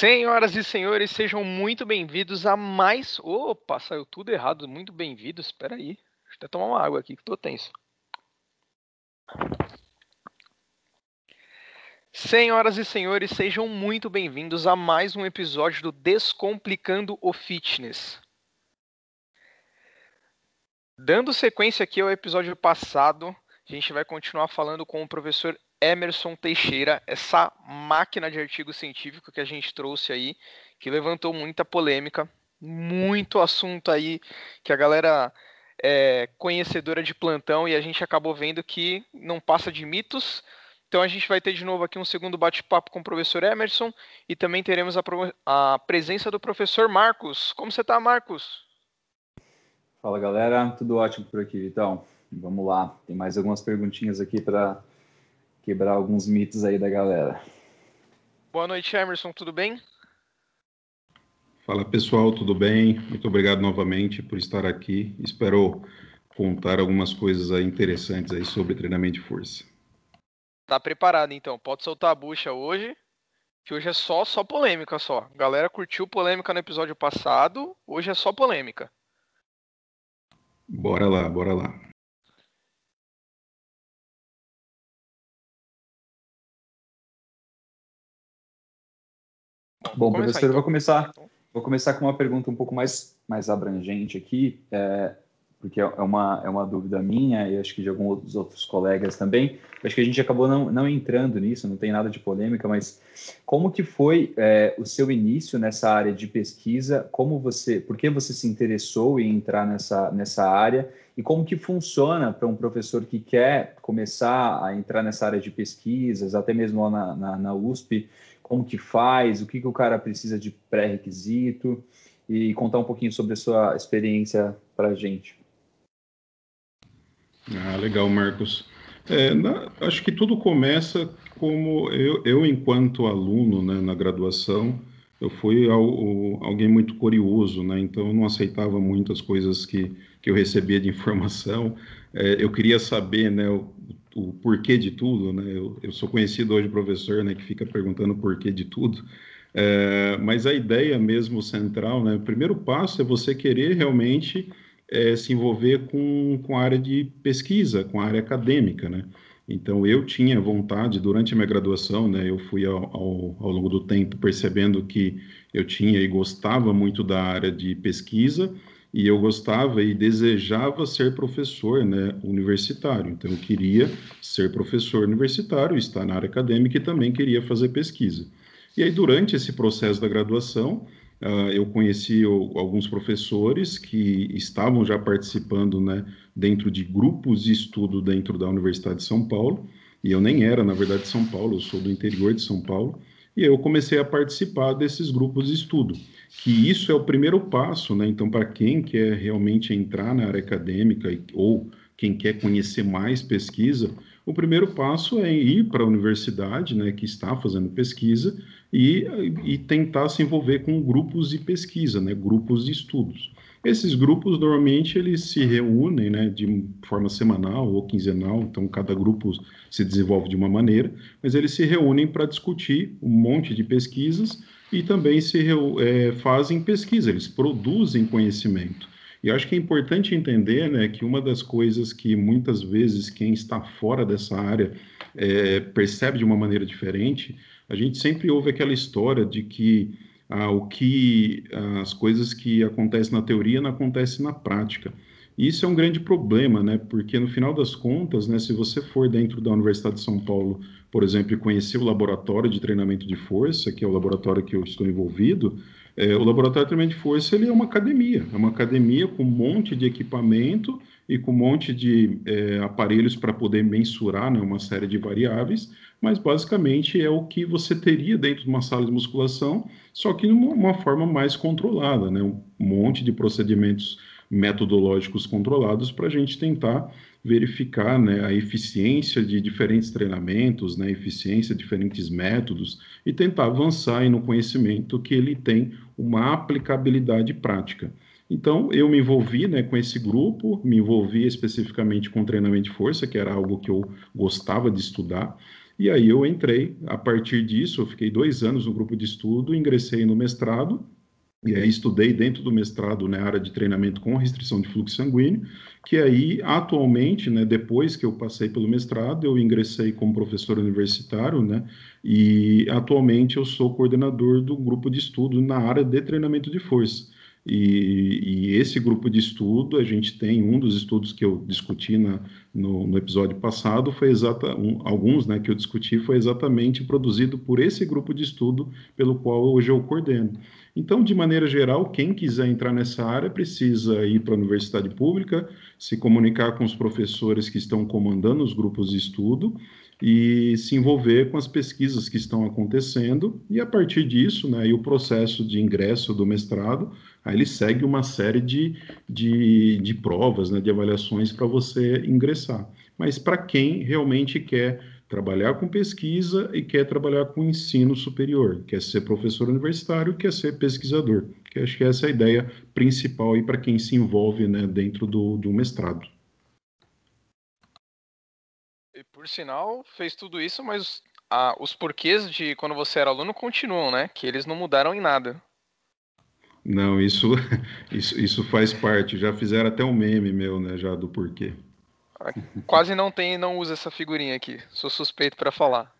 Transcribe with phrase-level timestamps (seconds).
[0.00, 3.18] Senhoras e senhores, sejam muito bem-vindos a mais.
[3.18, 4.66] Opa, saiu tudo errado.
[4.66, 5.44] Muito bem-vindos.
[5.44, 5.88] Espera aí.
[5.88, 7.70] Deixa eu até tomar uma água aqui que tô tenso.
[12.10, 18.18] Senhoras e senhores, sejam muito bem-vindos a mais um episódio do Descomplicando o Fitness.
[20.96, 23.36] Dando sequência aqui ao episódio passado,
[23.68, 29.32] a gente vai continuar falando com o professor Emerson Teixeira, essa máquina de artigo científico
[29.32, 30.36] que a gente trouxe aí,
[30.78, 32.28] que levantou muita polêmica,
[32.60, 34.20] muito assunto aí
[34.62, 35.32] que a galera
[35.82, 40.44] é conhecedora de plantão e a gente acabou vendo que não passa de mitos.
[40.86, 43.92] Então a gente vai ter de novo aqui um segundo bate-papo com o professor Emerson
[44.28, 45.02] e também teremos a,
[45.46, 47.52] a presença do professor Marcos.
[47.54, 48.68] Como você está, Marcos?
[50.02, 51.64] Fala galera, tudo ótimo por aqui.
[51.64, 52.98] Então, vamos lá.
[53.06, 54.82] Tem mais algumas perguntinhas aqui para
[55.62, 57.42] quebrar alguns mitos aí da galera.
[58.52, 59.80] Boa noite, Emerson, tudo bem?
[61.64, 62.98] Fala pessoal, tudo bem?
[62.98, 65.14] Muito obrigado novamente por estar aqui.
[65.20, 65.82] Espero
[66.34, 69.64] contar algumas coisas aí interessantes aí sobre treinamento de força.
[70.66, 71.58] Tá preparado então?
[71.58, 72.96] Pode soltar a bucha hoje,
[73.64, 75.28] que hoje é só só polêmica só.
[75.32, 78.90] A galera curtiu polêmica no episódio passado, hoje é só polêmica.
[80.66, 81.89] Bora lá, bora lá.
[89.96, 90.48] Bom, professor, então.
[90.50, 91.12] eu vou começar,
[91.52, 95.14] vou começar com uma pergunta um pouco mais, mais abrangente aqui, é,
[95.60, 99.58] porque é uma, é uma dúvida minha e acho que de alguns outros colegas também.
[99.84, 103.00] Acho que a gente acabou não, não entrando nisso, não tem nada de polêmica, mas
[103.44, 107.06] como que foi é, o seu início nessa área de pesquisa?
[107.12, 110.90] Como você, por que você se interessou em entrar nessa, nessa área?
[111.14, 115.50] E como que funciona para um professor que quer começar a entrar nessa área de
[115.50, 118.08] pesquisas, até mesmo na, na, na USP,
[118.42, 121.84] como que faz, o que, que o cara precisa de pré-requisito
[122.26, 125.39] e contar um pouquinho sobre a sua experiência para a gente.
[127.56, 128.64] Ah, legal, Marcos.
[129.08, 134.78] É, na, acho que tudo começa como eu, eu enquanto aluno né, na graduação,
[135.20, 137.80] eu fui ao, alguém muito curioso, né?
[137.80, 139.90] Então eu não aceitava muito as coisas que,
[140.22, 141.76] que eu recebia de informação.
[142.14, 143.68] É, eu queria saber, né, o,
[144.14, 145.44] o porquê de tudo, né?
[145.46, 149.02] Eu, eu, sou conhecido hoje professor, né, que fica perguntando o porquê de tudo.
[149.52, 152.14] É, mas a ideia mesmo central, né?
[152.14, 154.48] O primeiro passo é você querer realmente
[154.90, 159.04] é, se envolver com, com a área de pesquisa, com a área acadêmica, né?
[159.48, 162.28] Então eu tinha vontade durante a minha graduação, né?
[162.28, 165.20] Eu fui ao, ao, ao longo do tempo percebendo que
[165.52, 168.54] eu tinha e gostava muito da área de pesquisa
[168.92, 173.10] e eu gostava e desejava ser professor né, universitário.
[173.10, 173.90] Então, eu queria
[174.20, 178.26] ser professor universitário, estar na área acadêmica e também queria fazer pesquisa.
[178.76, 180.86] E aí, durante esse processo da graduação,
[181.22, 186.04] uh, eu conheci o, alguns professores que estavam já participando né,
[186.34, 189.68] dentro de grupos de estudo dentro da Universidade de São Paulo,
[190.02, 192.60] e eu nem era, na verdade, de São Paulo, eu sou do interior de São
[192.60, 192.98] Paulo,
[193.36, 195.94] e eu comecei a participar desses grupos de estudo
[196.30, 198.06] que isso é o primeiro passo, né?
[198.06, 203.90] Então, para quem quer realmente entrar na área acadêmica ou quem quer conhecer mais pesquisa,
[204.24, 208.38] o primeiro passo é ir para a universidade, né, que está fazendo pesquisa,
[208.72, 209.06] e,
[209.44, 213.32] e tentar se envolver com grupos de pesquisa, né, grupos de estudos.
[213.64, 219.32] Esses grupos normalmente eles se reúnem, né, de forma semanal ou quinzenal, então cada grupo
[219.70, 220.92] se desenvolve de uma maneira,
[221.22, 224.42] mas eles se reúnem para discutir um monte de pesquisas
[224.72, 225.46] e também se
[225.80, 228.88] é, fazem pesquisa, eles produzem conhecimento.
[229.22, 233.34] E acho que é importante entender né, que uma das coisas que muitas vezes quem
[233.34, 234.72] está fora dessa área
[235.14, 237.36] é, percebe de uma maneira diferente,
[237.70, 239.94] a gente sempre ouve aquela história de que
[240.28, 241.44] ah, o que
[241.80, 244.92] as coisas que acontecem na teoria não acontecem na prática.
[245.38, 246.76] E isso é um grande problema, né?
[246.76, 250.60] Porque no final das contas, né, se você for dentro da Universidade de São Paulo
[250.90, 254.64] por exemplo, conhecer o laboratório de treinamento de força, que é o laboratório que eu
[254.64, 255.58] estou envolvido,
[255.96, 259.22] é, o laboratório de treinamento de força ele é uma academia, é uma academia com
[259.22, 264.40] um monte de equipamento e com um monte de é, aparelhos para poder mensurar né,
[264.40, 265.70] uma série de variáveis,
[266.00, 270.26] mas basicamente é o que você teria dentro de uma sala de musculação, só que
[270.26, 273.98] de uma forma mais controlada, né, um monte de procedimentos
[274.30, 276.90] metodológicos controlados para a gente tentar
[277.22, 284.08] verificar né, a eficiência de diferentes treinamentos, né, eficiência de diferentes métodos e tentar avançar
[284.08, 287.92] no conhecimento que ele tem uma aplicabilidade prática.
[288.30, 293.04] Então, eu me envolvi né, com esse grupo, me envolvi especificamente com treinamento de força,
[293.04, 295.36] que era algo que eu gostava de estudar,
[295.80, 299.54] E aí eu entrei, a partir disso, eu fiquei dois anos no grupo de estudo,
[299.54, 300.84] ingressei no mestrado,
[301.42, 304.96] e aí estudei dentro do mestrado na né, área de treinamento com restrição de fluxo
[304.96, 305.40] sanguíneo,
[305.86, 311.40] que aí atualmente, né, depois que eu passei pelo mestrado, eu ingressei como professor universitário,
[311.40, 311.66] né,
[312.04, 317.10] e atualmente eu sou coordenador do grupo de estudo na área de treinamento de força.
[317.46, 321.96] E, e, esse grupo de estudo, a gente tem um dos estudos que eu discuti
[321.96, 322.20] na,
[322.54, 327.38] no, no, episódio passado, foi exata, um, alguns né, que eu discuti, foi exatamente produzido
[327.38, 330.32] por esse grupo de estudo pelo qual hoje eu coordeno.
[330.76, 335.48] Então, de maneira geral, quem quiser entrar nessa área precisa ir para a universidade pública,
[335.78, 339.56] se comunicar com os professores que estão comandando os grupos de estudo
[340.02, 344.72] e se envolver com as pesquisas que estão acontecendo, e a partir disso, né, e
[344.72, 346.90] o processo de ingresso do mestrado
[347.24, 348.76] Aí ele segue uma série de,
[349.08, 352.68] de, de provas, né, de avaliações para você ingressar.
[352.96, 358.80] Mas para quem realmente quer trabalhar com pesquisa e quer trabalhar com ensino superior, quer
[358.80, 363.42] ser professor universitário, quer ser pesquisador, que acho que essa é a ideia principal aí
[363.42, 366.06] para quem se envolve né, dentro do, do mestrado.
[368.94, 373.34] E por sinal, fez tudo isso, mas ah, os porquês de quando você era aluno
[373.34, 374.08] continuam, né?
[374.08, 375.36] Que eles não mudaram em nada.
[376.64, 377.32] Não, isso,
[377.92, 379.18] isso, isso faz parte.
[379.18, 381.52] Já fizeram até um meme meu, né, já do porquê.
[382.66, 384.58] Quase não tem, não usa essa figurinha aqui.
[384.70, 385.94] Sou suspeito para falar.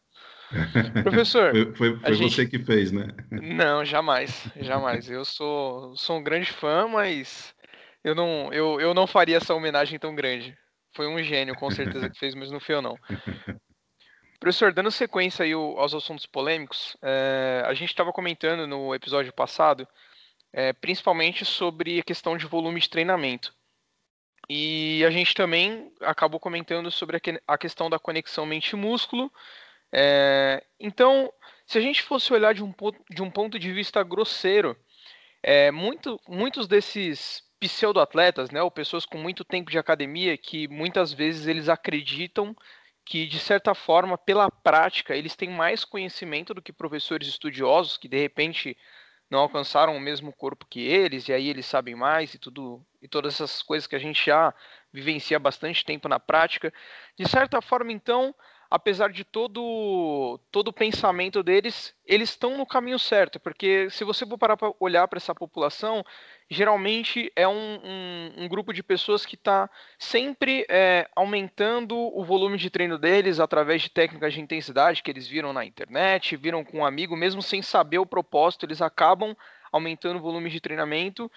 [1.02, 2.34] Professor, foi, foi, foi gente...
[2.34, 3.08] você que fez, né?
[3.30, 5.10] Não, jamais, jamais.
[5.10, 7.54] Eu sou, sou um grande fã, mas
[8.02, 10.56] eu não, eu, eu não faria essa homenagem tão grande.
[10.94, 12.96] Foi um gênio, com certeza, que fez, mas não foi eu não.
[14.40, 19.86] Professor, dando sequência aí aos assuntos polêmicos, é, a gente estava comentando no episódio passado
[20.52, 23.54] é, principalmente sobre a questão de volume de treinamento.
[24.48, 29.32] E a gente também acabou comentando sobre a questão da conexão mente-músculo.
[29.92, 31.32] É, então,
[31.66, 32.74] se a gente fosse olhar de um,
[33.08, 34.76] de um ponto de vista grosseiro,
[35.42, 41.12] é, muito, muitos desses pseudo-atletas, né, ou pessoas com muito tempo de academia, que muitas
[41.12, 42.56] vezes eles acreditam
[43.04, 48.08] que, de certa forma, pela prática, eles têm mais conhecimento do que professores estudiosos, que
[48.08, 48.76] de repente
[49.30, 53.08] não alcançaram o mesmo corpo que eles, e aí eles sabem mais e tudo e
[53.08, 54.52] todas essas coisas que a gente já
[54.92, 56.72] vivencia bastante tempo na prática.
[57.16, 58.34] De certa forma, então,
[58.70, 64.24] apesar de todo todo o pensamento deles, eles estão no caminho certo, porque se você
[64.24, 66.04] for parar para olhar para essa população,
[66.48, 69.68] geralmente é um, um, um grupo de pessoas que está
[69.98, 75.26] sempre é, aumentando o volume de treino deles através de técnicas de intensidade que eles
[75.26, 79.36] viram na internet, viram com um amigo, mesmo sem saber o propósito, eles acabam
[79.72, 81.30] aumentando o volume de treinamento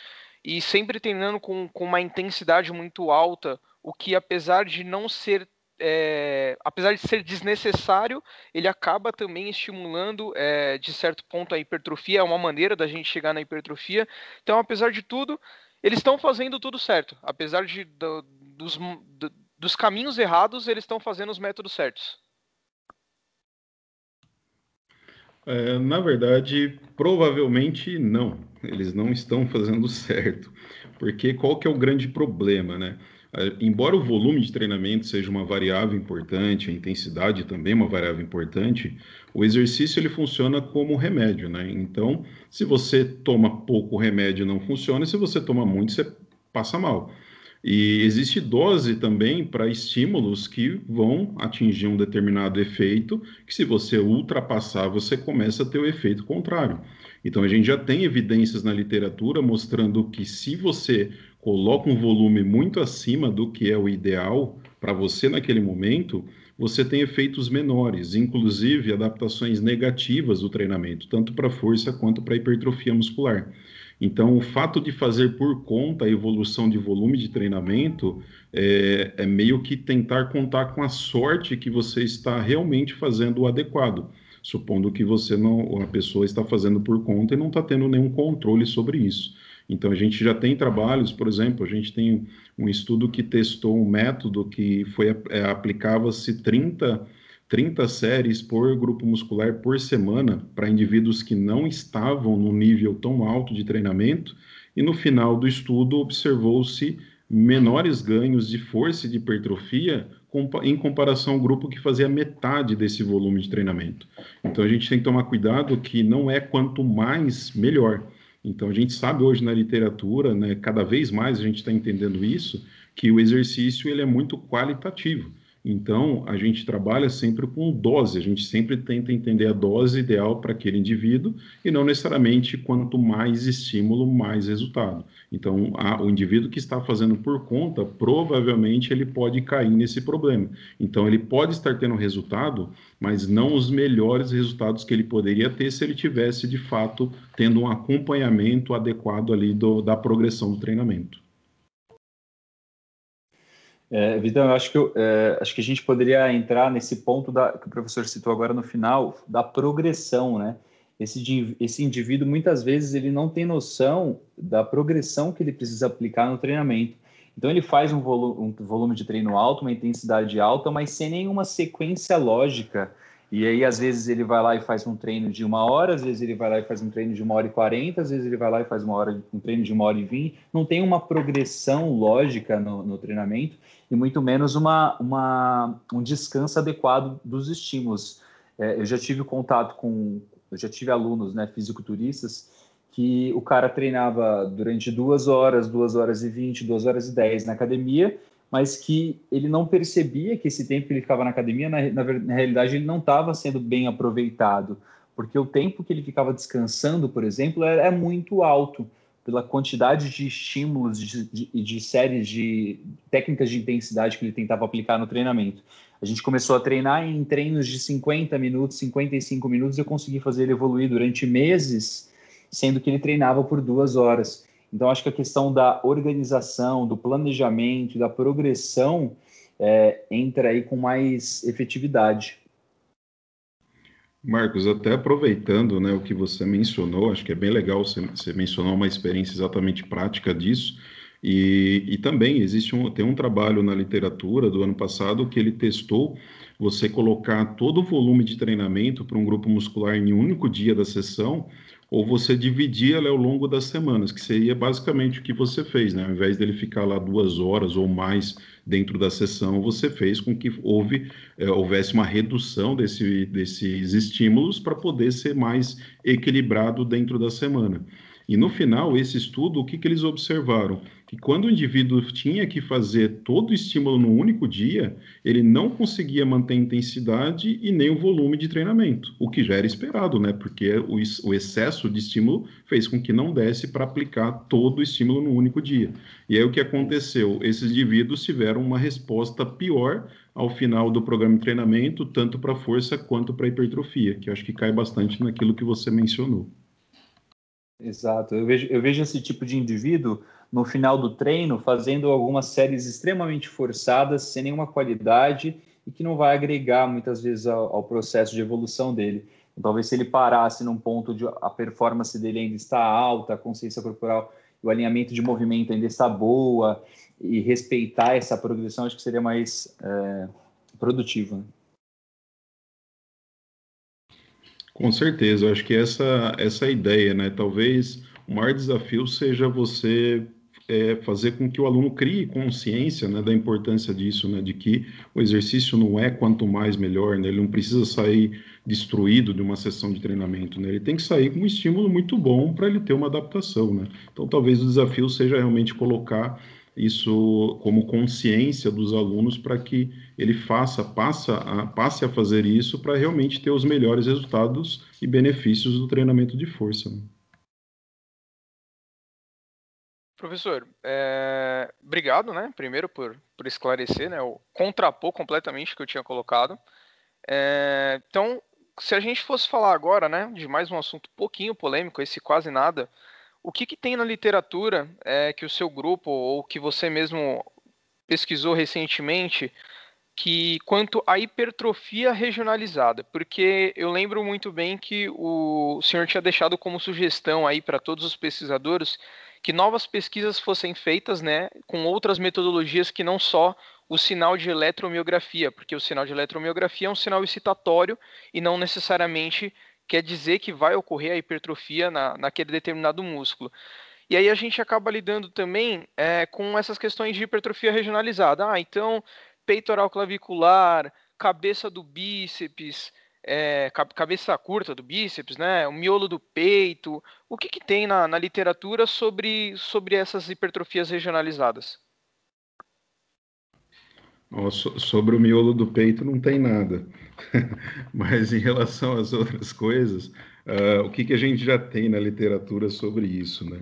[0.43, 5.47] e sempre treinando com, com uma intensidade muito alta, o que apesar de não ser
[5.79, 8.23] é, apesar de ser desnecessário,
[8.53, 12.19] ele acaba também estimulando, é, de certo ponto, a hipertrofia.
[12.19, 14.07] É uma maneira da gente chegar na hipertrofia.
[14.41, 15.39] Então, apesar de tudo,
[15.81, 17.17] eles estão fazendo tudo certo.
[17.21, 22.17] Apesar de, do, dos, do, dos caminhos errados, eles estão fazendo os métodos certos.
[25.45, 28.39] É, na verdade, provavelmente não.
[28.63, 30.51] Eles não estão fazendo certo.
[30.97, 32.97] Porque qual que é o grande problema, né?
[33.35, 37.87] É, embora o volume de treinamento seja uma variável importante, a intensidade também é uma
[37.87, 38.95] variável importante,
[39.33, 41.69] o exercício ele funciona como remédio, né?
[41.71, 46.13] Então, se você toma pouco remédio não funciona, se você toma muito você
[46.51, 47.11] passa mal.
[47.63, 53.97] E existe dose também para estímulos que vão atingir um determinado efeito, que se você
[53.97, 56.81] ultrapassar, você começa a ter o efeito contrário.
[57.23, 61.11] Então a gente já tem evidências na literatura mostrando que se você
[61.43, 66.23] coloca um volume muito acima do que é o ideal para você naquele momento,
[66.57, 72.93] você tem efeitos menores, inclusive adaptações negativas do treinamento, tanto para força quanto para hipertrofia
[72.93, 73.51] muscular.
[73.99, 78.23] Então, o fato de fazer por conta a evolução de volume de treinamento
[78.53, 83.47] é, é, meio que tentar contar com a sorte que você está realmente fazendo o
[83.47, 84.09] adequado,
[84.41, 88.09] supondo que você não, a pessoa está fazendo por conta e não está tendo nenhum
[88.09, 89.35] controle sobre isso.
[89.69, 92.27] Então, a gente já tem trabalhos, por exemplo, a gente tem
[92.57, 97.05] um estudo que testou um método que foi é, aplicava-se 30,
[97.47, 103.23] 30 séries por grupo muscular por semana para indivíduos que não estavam no nível tão
[103.23, 104.35] alto de treinamento,
[104.75, 106.97] e no final do estudo observou-se
[107.29, 110.07] menores ganhos de força e de hipertrofia
[110.63, 114.07] em comparação ao grupo que fazia metade desse volume de treinamento.
[114.43, 118.03] Então a gente tem que tomar cuidado que não é quanto mais melhor.
[118.43, 122.23] Então a gente sabe hoje na literatura, né, cada vez mais a gente está entendendo
[122.25, 125.31] isso, que o exercício ele é muito qualitativo.
[125.65, 130.41] Então, a gente trabalha sempre com dose, a gente sempre tenta entender a dose ideal
[130.41, 135.05] para aquele indivíduo e não necessariamente quanto mais estímulo, mais resultado.
[135.31, 140.49] Então, a, o indivíduo que está fazendo por conta, provavelmente ele pode cair nesse problema.
[140.77, 145.71] Então, ele pode estar tendo resultado, mas não os melhores resultados que ele poderia ter
[145.71, 151.22] se ele tivesse, de fato, tendo um acompanhamento adequado ali do, da progressão do treinamento.
[153.95, 157.67] É, eu acho que, é, acho que a gente poderia entrar nesse ponto da, que
[157.67, 160.55] o professor citou agora no final, da progressão, né?
[160.99, 166.27] Esse, esse indivíduo, muitas vezes, ele não tem noção da progressão que ele precisa aplicar
[166.27, 166.95] no treinamento.
[167.37, 171.11] Então, ele faz um, volu um volume de treino alto, uma intensidade alta, mas sem
[171.11, 172.91] nenhuma sequência lógica
[173.35, 176.03] e aí, às vezes, ele vai lá e faz um treino de uma hora, às
[176.03, 178.27] vezes ele vai lá e faz um treino de uma hora e quarenta, às vezes
[178.27, 180.37] ele vai lá e faz uma hora, um treino de uma hora e vinte.
[180.53, 183.57] Não tem uma progressão lógica no, no treinamento
[183.93, 188.21] e muito menos uma, uma, um descanso adequado dos estímulos.
[188.57, 190.19] É, eu já tive contato com,
[190.51, 192.49] eu já tive alunos, né, fisiculturistas,
[192.91, 197.45] que o cara treinava durante duas horas, duas horas e vinte, duas horas e dez
[197.45, 198.19] na academia
[198.53, 202.03] mas que ele não percebia que esse tempo que ele ficava na academia, na, na,
[202.03, 204.77] na realidade, ele não estava sendo bem aproveitado,
[205.15, 208.87] porque o tempo que ele ficava descansando, por exemplo, é, é muito alto
[209.23, 214.33] pela quantidade de estímulos e de, de, de, séries de técnicas de intensidade que ele
[214.33, 215.63] tentava aplicar no treinamento.
[216.01, 220.43] A gente começou a treinar em treinos de 50 minutos, 55 minutos, eu consegui fazer
[220.43, 222.11] ele evoluir durante meses,
[222.51, 224.45] sendo que ele treinava por duas horas.
[224.73, 229.15] Então, acho que a questão da organização, do planejamento, da progressão
[229.57, 232.37] é, entra aí com mais efetividade.
[234.23, 238.31] Marcos, até aproveitando né, o que você mencionou, acho que é bem legal você, você
[238.31, 240.79] mencionar uma experiência exatamente prática disso.
[241.21, 245.51] E, e também existe um, tem um trabalho na literatura do ano passado que ele
[245.51, 246.17] testou
[246.57, 250.73] você colocar todo o volume de treinamento para um grupo muscular em um único dia
[250.73, 251.47] da sessão
[251.93, 255.93] ou você dividir ela ao longo das semanas, que seria basicamente o que você fez,
[255.93, 256.03] né?
[256.03, 258.35] Ao invés dele ficar lá duas horas ou mais
[258.65, 264.57] dentro da sessão, você fez com que houve, é, houvesse uma redução desse, desses estímulos
[264.57, 267.85] para poder ser mais equilibrado dentro da semana.
[268.27, 270.81] E no final, esse estudo, o que, que eles observaram?
[271.13, 275.69] Que quando o indivíduo tinha que fazer todo o estímulo no único dia, ele não
[275.69, 280.19] conseguia manter a intensidade e nem o volume de treinamento, o que já era esperado,
[280.19, 280.33] né?
[280.33, 284.81] Porque o, o excesso de estímulo fez com que não desse para aplicar todo o
[284.81, 285.93] estímulo no único dia.
[286.27, 287.37] E aí o que aconteceu?
[287.43, 292.97] Esses indivíduos tiveram uma resposta pior ao final do programa de treinamento, tanto para força
[292.97, 296.49] quanto para hipertrofia, que eu acho que cai bastante naquilo que você mencionou.
[297.79, 298.33] Exato.
[298.33, 302.85] Eu vejo, eu vejo esse tipo de indivíduo no final do treino fazendo algumas séries
[302.85, 308.35] extremamente forçadas, sem nenhuma qualidade e que não vai agregar muitas vezes ao, ao processo
[308.35, 309.25] de evolução dele.
[309.51, 313.37] Então, talvez se ele parasse num ponto de a performance dele ainda está alta, a
[313.37, 314.31] consciência corporal,
[314.61, 316.83] o alinhamento de movimento ainda está boa
[317.19, 320.27] e respeitar essa progressão, acho que seria mais é,
[320.77, 321.37] produtivo.
[321.37, 321.43] Né?
[324.71, 327.31] Com certeza, acho que essa, essa é ideia, né?
[327.31, 330.25] Talvez o maior desafio seja você
[330.67, 334.85] é, fazer com que o aluno crie consciência né, da importância disso, né, de que
[335.13, 339.55] o exercício não é quanto mais melhor, né, ele não precisa sair destruído de uma
[339.55, 342.79] sessão de treinamento, né, ele tem que sair com um estímulo muito bom para ele
[342.79, 343.73] ter uma adaptação.
[343.73, 343.87] Né.
[344.11, 346.41] Então, talvez o desafio seja realmente colocar
[346.75, 352.79] isso como consciência dos alunos para que ele faça, passa a, passe a fazer isso
[352.79, 356.89] para realmente ter os melhores resultados e benefícios do treinamento de força.
[356.89, 356.97] Né?
[360.23, 361.69] Professor, é...
[361.83, 366.57] obrigado, né, primeiro por, por esclarecer, né, o contrapor completamente que eu tinha colocado.
[367.27, 368.01] É...
[368.07, 368.41] Então,
[368.79, 372.49] se a gente fosse falar agora, né, de mais um assunto pouquinho polêmico, esse quase
[372.49, 372.89] nada,
[373.43, 377.43] o que, que tem na literatura é, que o seu grupo ou que você mesmo
[378.07, 379.51] pesquisou recentemente
[380.15, 386.57] que quanto à hipertrofia regionalizada, porque eu lembro muito bem que o senhor tinha deixado
[386.57, 388.97] como sugestão aí para todos os pesquisadores
[389.43, 393.53] que novas pesquisas fossem feitas, né, com outras metodologias que não só
[393.89, 397.99] o sinal de eletromiografia, porque o sinal de eletromiografia é um sinal excitatório
[398.33, 399.53] e não necessariamente
[399.85, 403.51] quer dizer que vai ocorrer a hipertrofia na, naquele determinado músculo.
[404.09, 408.49] E aí a gente acaba lidando também é, com essas questões de hipertrofia regionalizada.
[408.49, 409.03] Ah, então,
[409.45, 412.93] peitoral clavicular, cabeça do bíceps,
[413.23, 417.03] é, cabeça curta do bíceps, né, o miolo do peito.
[417.29, 421.77] O que, que tem na, na literatura sobre, sobre essas hipertrofias regionalizadas?
[424.79, 426.85] sobre o miolo do peito não tem nada.
[427.93, 431.99] Mas em relação às outras coisas, uh, o que, que a gente já tem na
[431.99, 433.59] literatura sobre isso, né?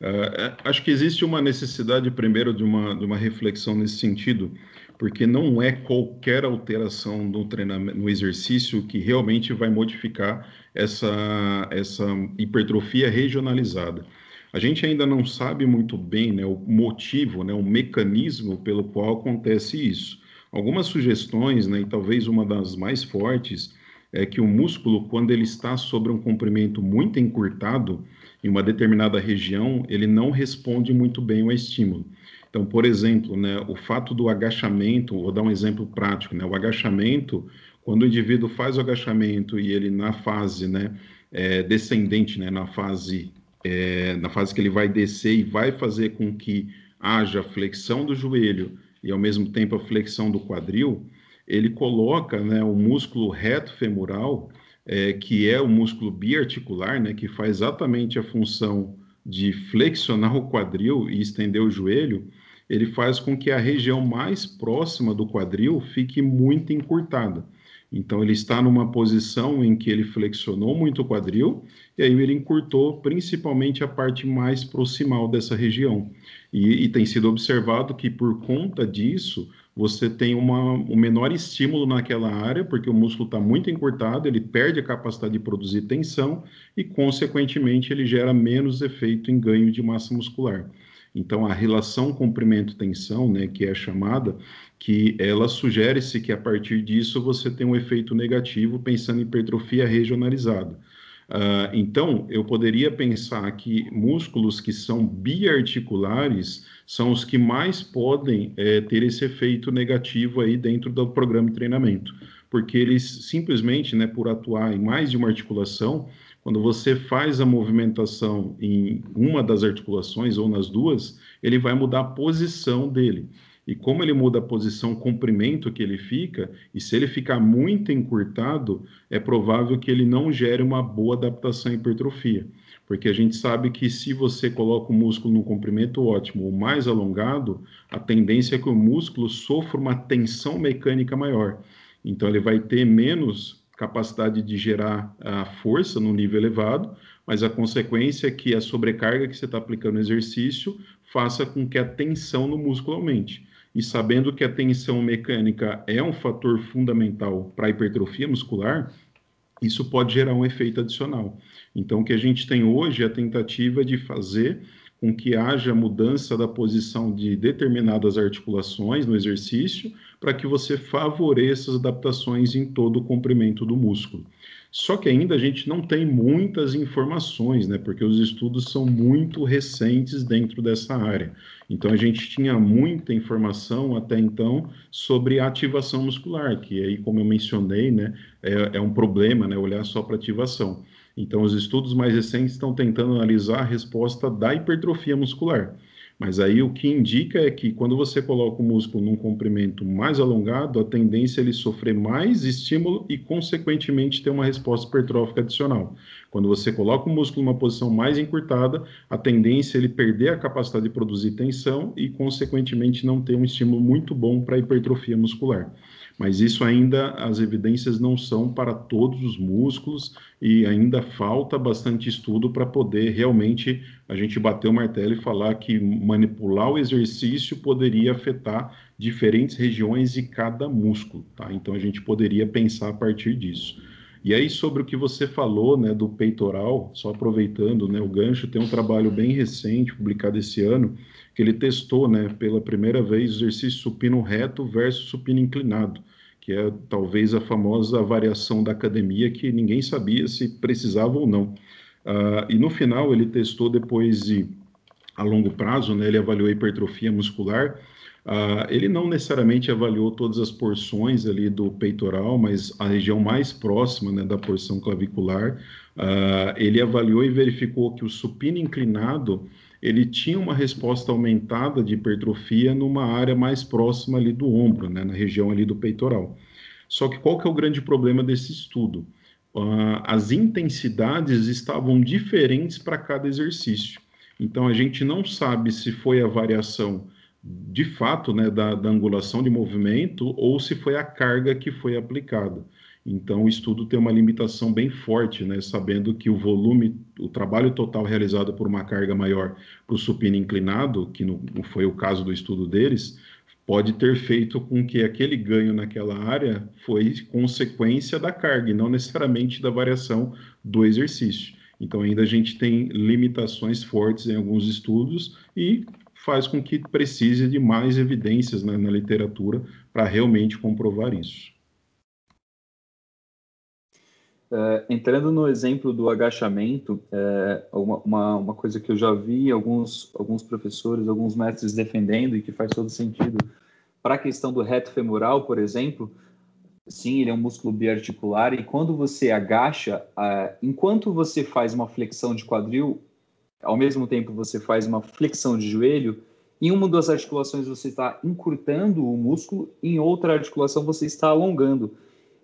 [0.00, 4.52] Uh, acho que existe uma necessidade, primeiro, de uma, de uma reflexão nesse sentido,
[4.98, 12.06] porque não é qualquer alteração no treinamento, no exercício que realmente vai modificar essa, essa
[12.38, 14.04] hipertrofia regionalizada.
[14.52, 19.18] A gente ainda não sabe muito bem né, o motivo, né, o mecanismo pelo qual
[19.18, 20.22] acontece isso.
[20.52, 23.74] Algumas sugestões, né, e talvez uma das mais fortes,
[24.12, 28.04] é que o músculo, quando ele está sobre um comprimento muito encurtado,
[28.44, 32.06] em uma determinada região, ele não responde muito bem ao estímulo.
[32.54, 36.54] Então, por exemplo, né, o fato do agachamento, vou dar um exemplo prático, né, o
[36.54, 37.48] agachamento,
[37.82, 40.96] quando o indivíduo faz o agachamento e ele na fase né,
[41.32, 43.32] é, descendente, né, na fase
[43.64, 46.68] é, na fase que ele vai descer e vai fazer com que
[47.00, 51.04] haja flexão do joelho e ao mesmo tempo a flexão do quadril,
[51.48, 54.48] ele coloca né, o músculo reto femoral,
[54.86, 58.94] é, que é o músculo biarticular, né, que faz exatamente a função
[59.26, 62.30] de flexionar o quadril e estender o joelho,
[62.68, 67.44] ele faz com que a região mais próxima do quadril fique muito encurtada.
[67.96, 71.64] Então, ele está numa posição em que ele flexionou muito o quadril
[71.96, 76.10] e aí ele encurtou principalmente a parte mais proximal dessa região.
[76.52, 81.86] E, e tem sido observado que, por conta disso, você tem uma, um menor estímulo
[81.86, 86.42] naquela área, porque o músculo está muito encurtado, ele perde a capacidade de produzir tensão
[86.76, 90.68] e, consequentemente, ele gera menos efeito em ganho de massa muscular.
[91.14, 94.36] Então, a relação comprimento-tensão, né, que é chamada,
[94.78, 99.86] que ela sugere-se que a partir disso você tem um efeito negativo pensando em hipertrofia
[99.86, 100.78] regionalizada.
[101.28, 108.52] Uh, então, eu poderia pensar que músculos que são biarticulares são os que mais podem
[108.56, 112.14] é, ter esse efeito negativo aí dentro do programa de treinamento,
[112.50, 116.10] porque eles simplesmente, né, por atuar em mais de uma articulação,
[116.44, 122.00] quando você faz a movimentação em uma das articulações ou nas duas, ele vai mudar
[122.00, 123.30] a posição dele.
[123.66, 127.40] E como ele muda a posição, o comprimento que ele fica, e se ele ficar
[127.40, 132.46] muito encurtado, é provável que ele não gere uma boa adaptação à hipertrofia.
[132.86, 136.86] Porque a gente sabe que se você coloca o músculo num comprimento ótimo ou mais
[136.86, 141.58] alongado, a tendência é que o músculo sofra uma tensão mecânica maior.
[142.04, 147.50] Então ele vai ter menos capacidade de gerar a força no nível elevado, mas a
[147.50, 150.78] consequência é que a sobrecarga que você está aplicando no exercício
[151.12, 153.46] faça com que a tensão no músculo aumente.
[153.74, 158.92] E sabendo que a tensão mecânica é um fator fundamental para a hipertrofia muscular,
[159.60, 161.38] isso pode gerar um efeito adicional.
[161.74, 164.62] Então, o que a gente tem hoje é a tentativa de fazer
[165.00, 171.70] com que haja mudança da posição de determinadas articulações no exercício, para que você favoreça
[171.70, 174.24] as adaptações em todo o comprimento do músculo.
[174.76, 177.78] Só que ainda a gente não tem muitas informações, né?
[177.78, 181.32] Porque os estudos são muito recentes dentro dessa área.
[181.70, 187.24] Então a gente tinha muita informação até então sobre ativação muscular, que aí, como eu
[187.24, 189.56] mencionei, né, é, é um problema, né?
[189.56, 190.82] Olhar só para ativação.
[191.16, 195.76] Então os estudos mais recentes estão tentando analisar a resposta da hipertrofia muscular.
[196.18, 200.20] Mas aí o que indica é que quando você coloca o músculo num comprimento mais
[200.20, 205.96] alongado, a tendência é ele sofrer mais estímulo e, consequentemente, ter uma resposta hipertrófica adicional.
[206.30, 210.38] Quando você coloca o músculo numa posição mais encurtada, a tendência é ele perder a
[210.38, 215.16] capacidade de produzir tensão e, consequentemente, não ter um estímulo muito bom para a hipertrofia
[215.16, 215.72] muscular
[216.18, 222.08] mas isso ainda as evidências não são para todos os músculos e ainda falta bastante
[222.08, 227.56] estudo para poder realmente a gente bater o martelo e falar que manipular o exercício
[227.56, 231.52] poderia afetar diferentes regiões de cada músculo, tá?
[231.52, 233.82] Então a gente poderia pensar a partir disso.
[234.24, 238.48] E aí sobre o que você falou, né, do peitoral, só aproveitando, né, o gancho
[238.48, 240.96] tem um trabalho bem recente publicado esse ano
[241.34, 246.00] que ele testou, né, pela primeira vez, o exercício supino reto versus supino inclinado,
[246.40, 251.54] que é talvez a famosa variação da academia que ninguém sabia se precisava ou não.
[252.04, 254.46] Uh, e no final ele testou depois de
[255.16, 257.78] a longo prazo, né, ele avaliou a hipertrofia muscular.
[258.24, 263.52] Uh, ele não necessariamente avaliou todas as porções ali do peitoral, mas a região mais
[263.52, 265.60] próxima né, da porção clavicular.
[265.94, 269.46] Uh, ele avaliou e verificou que o supino inclinado
[269.82, 275.04] ele tinha uma resposta aumentada de hipertrofia numa área mais próxima ali do ombro, né,
[275.04, 276.38] na região ali do peitoral.
[276.88, 279.06] Só que qual que é o grande problema desse estudo?
[279.54, 284.00] Uh, as intensidades estavam diferentes para cada exercício.
[284.40, 287.06] Então a gente não sabe se foi a variação
[287.44, 291.96] de fato, né, da, da angulação de movimento ou se foi a carga que foi
[291.96, 292.64] aplicada.
[293.04, 297.70] Então, o estudo tem uma limitação bem forte, né, sabendo que o volume, o trabalho
[297.72, 302.24] total realizado por uma carga maior para o supino inclinado, que não foi o caso
[302.24, 303.20] do estudo deles,
[303.66, 308.88] pode ter feito com que aquele ganho naquela área foi consequência da carga e não
[308.88, 311.54] necessariamente da variação do exercício.
[311.78, 315.84] Então, ainda a gente tem limitações fortes em alguns estudos e
[316.24, 321.52] faz com que precise de mais evidências né, na literatura para realmente comprovar isso.
[324.50, 330.10] É, entrando no exemplo do agachamento, é, uma, uma, coisa que eu já vi alguns,
[330.14, 333.36] alguns professores, alguns mestres defendendo e que faz todo sentido
[334.02, 336.10] para a questão do reto femoral, por exemplo,
[336.86, 341.88] sim, ele é um músculo biarticular e quando você agacha, é, enquanto você faz uma
[341.88, 343.02] flexão de quadril,
[343.64, 346.22] ao mesmo tempo você faz uma flexão de joelho,
[346.60, 351.92] em uma das articulações você está encurtando o músculo, em outra articulação você está alongando.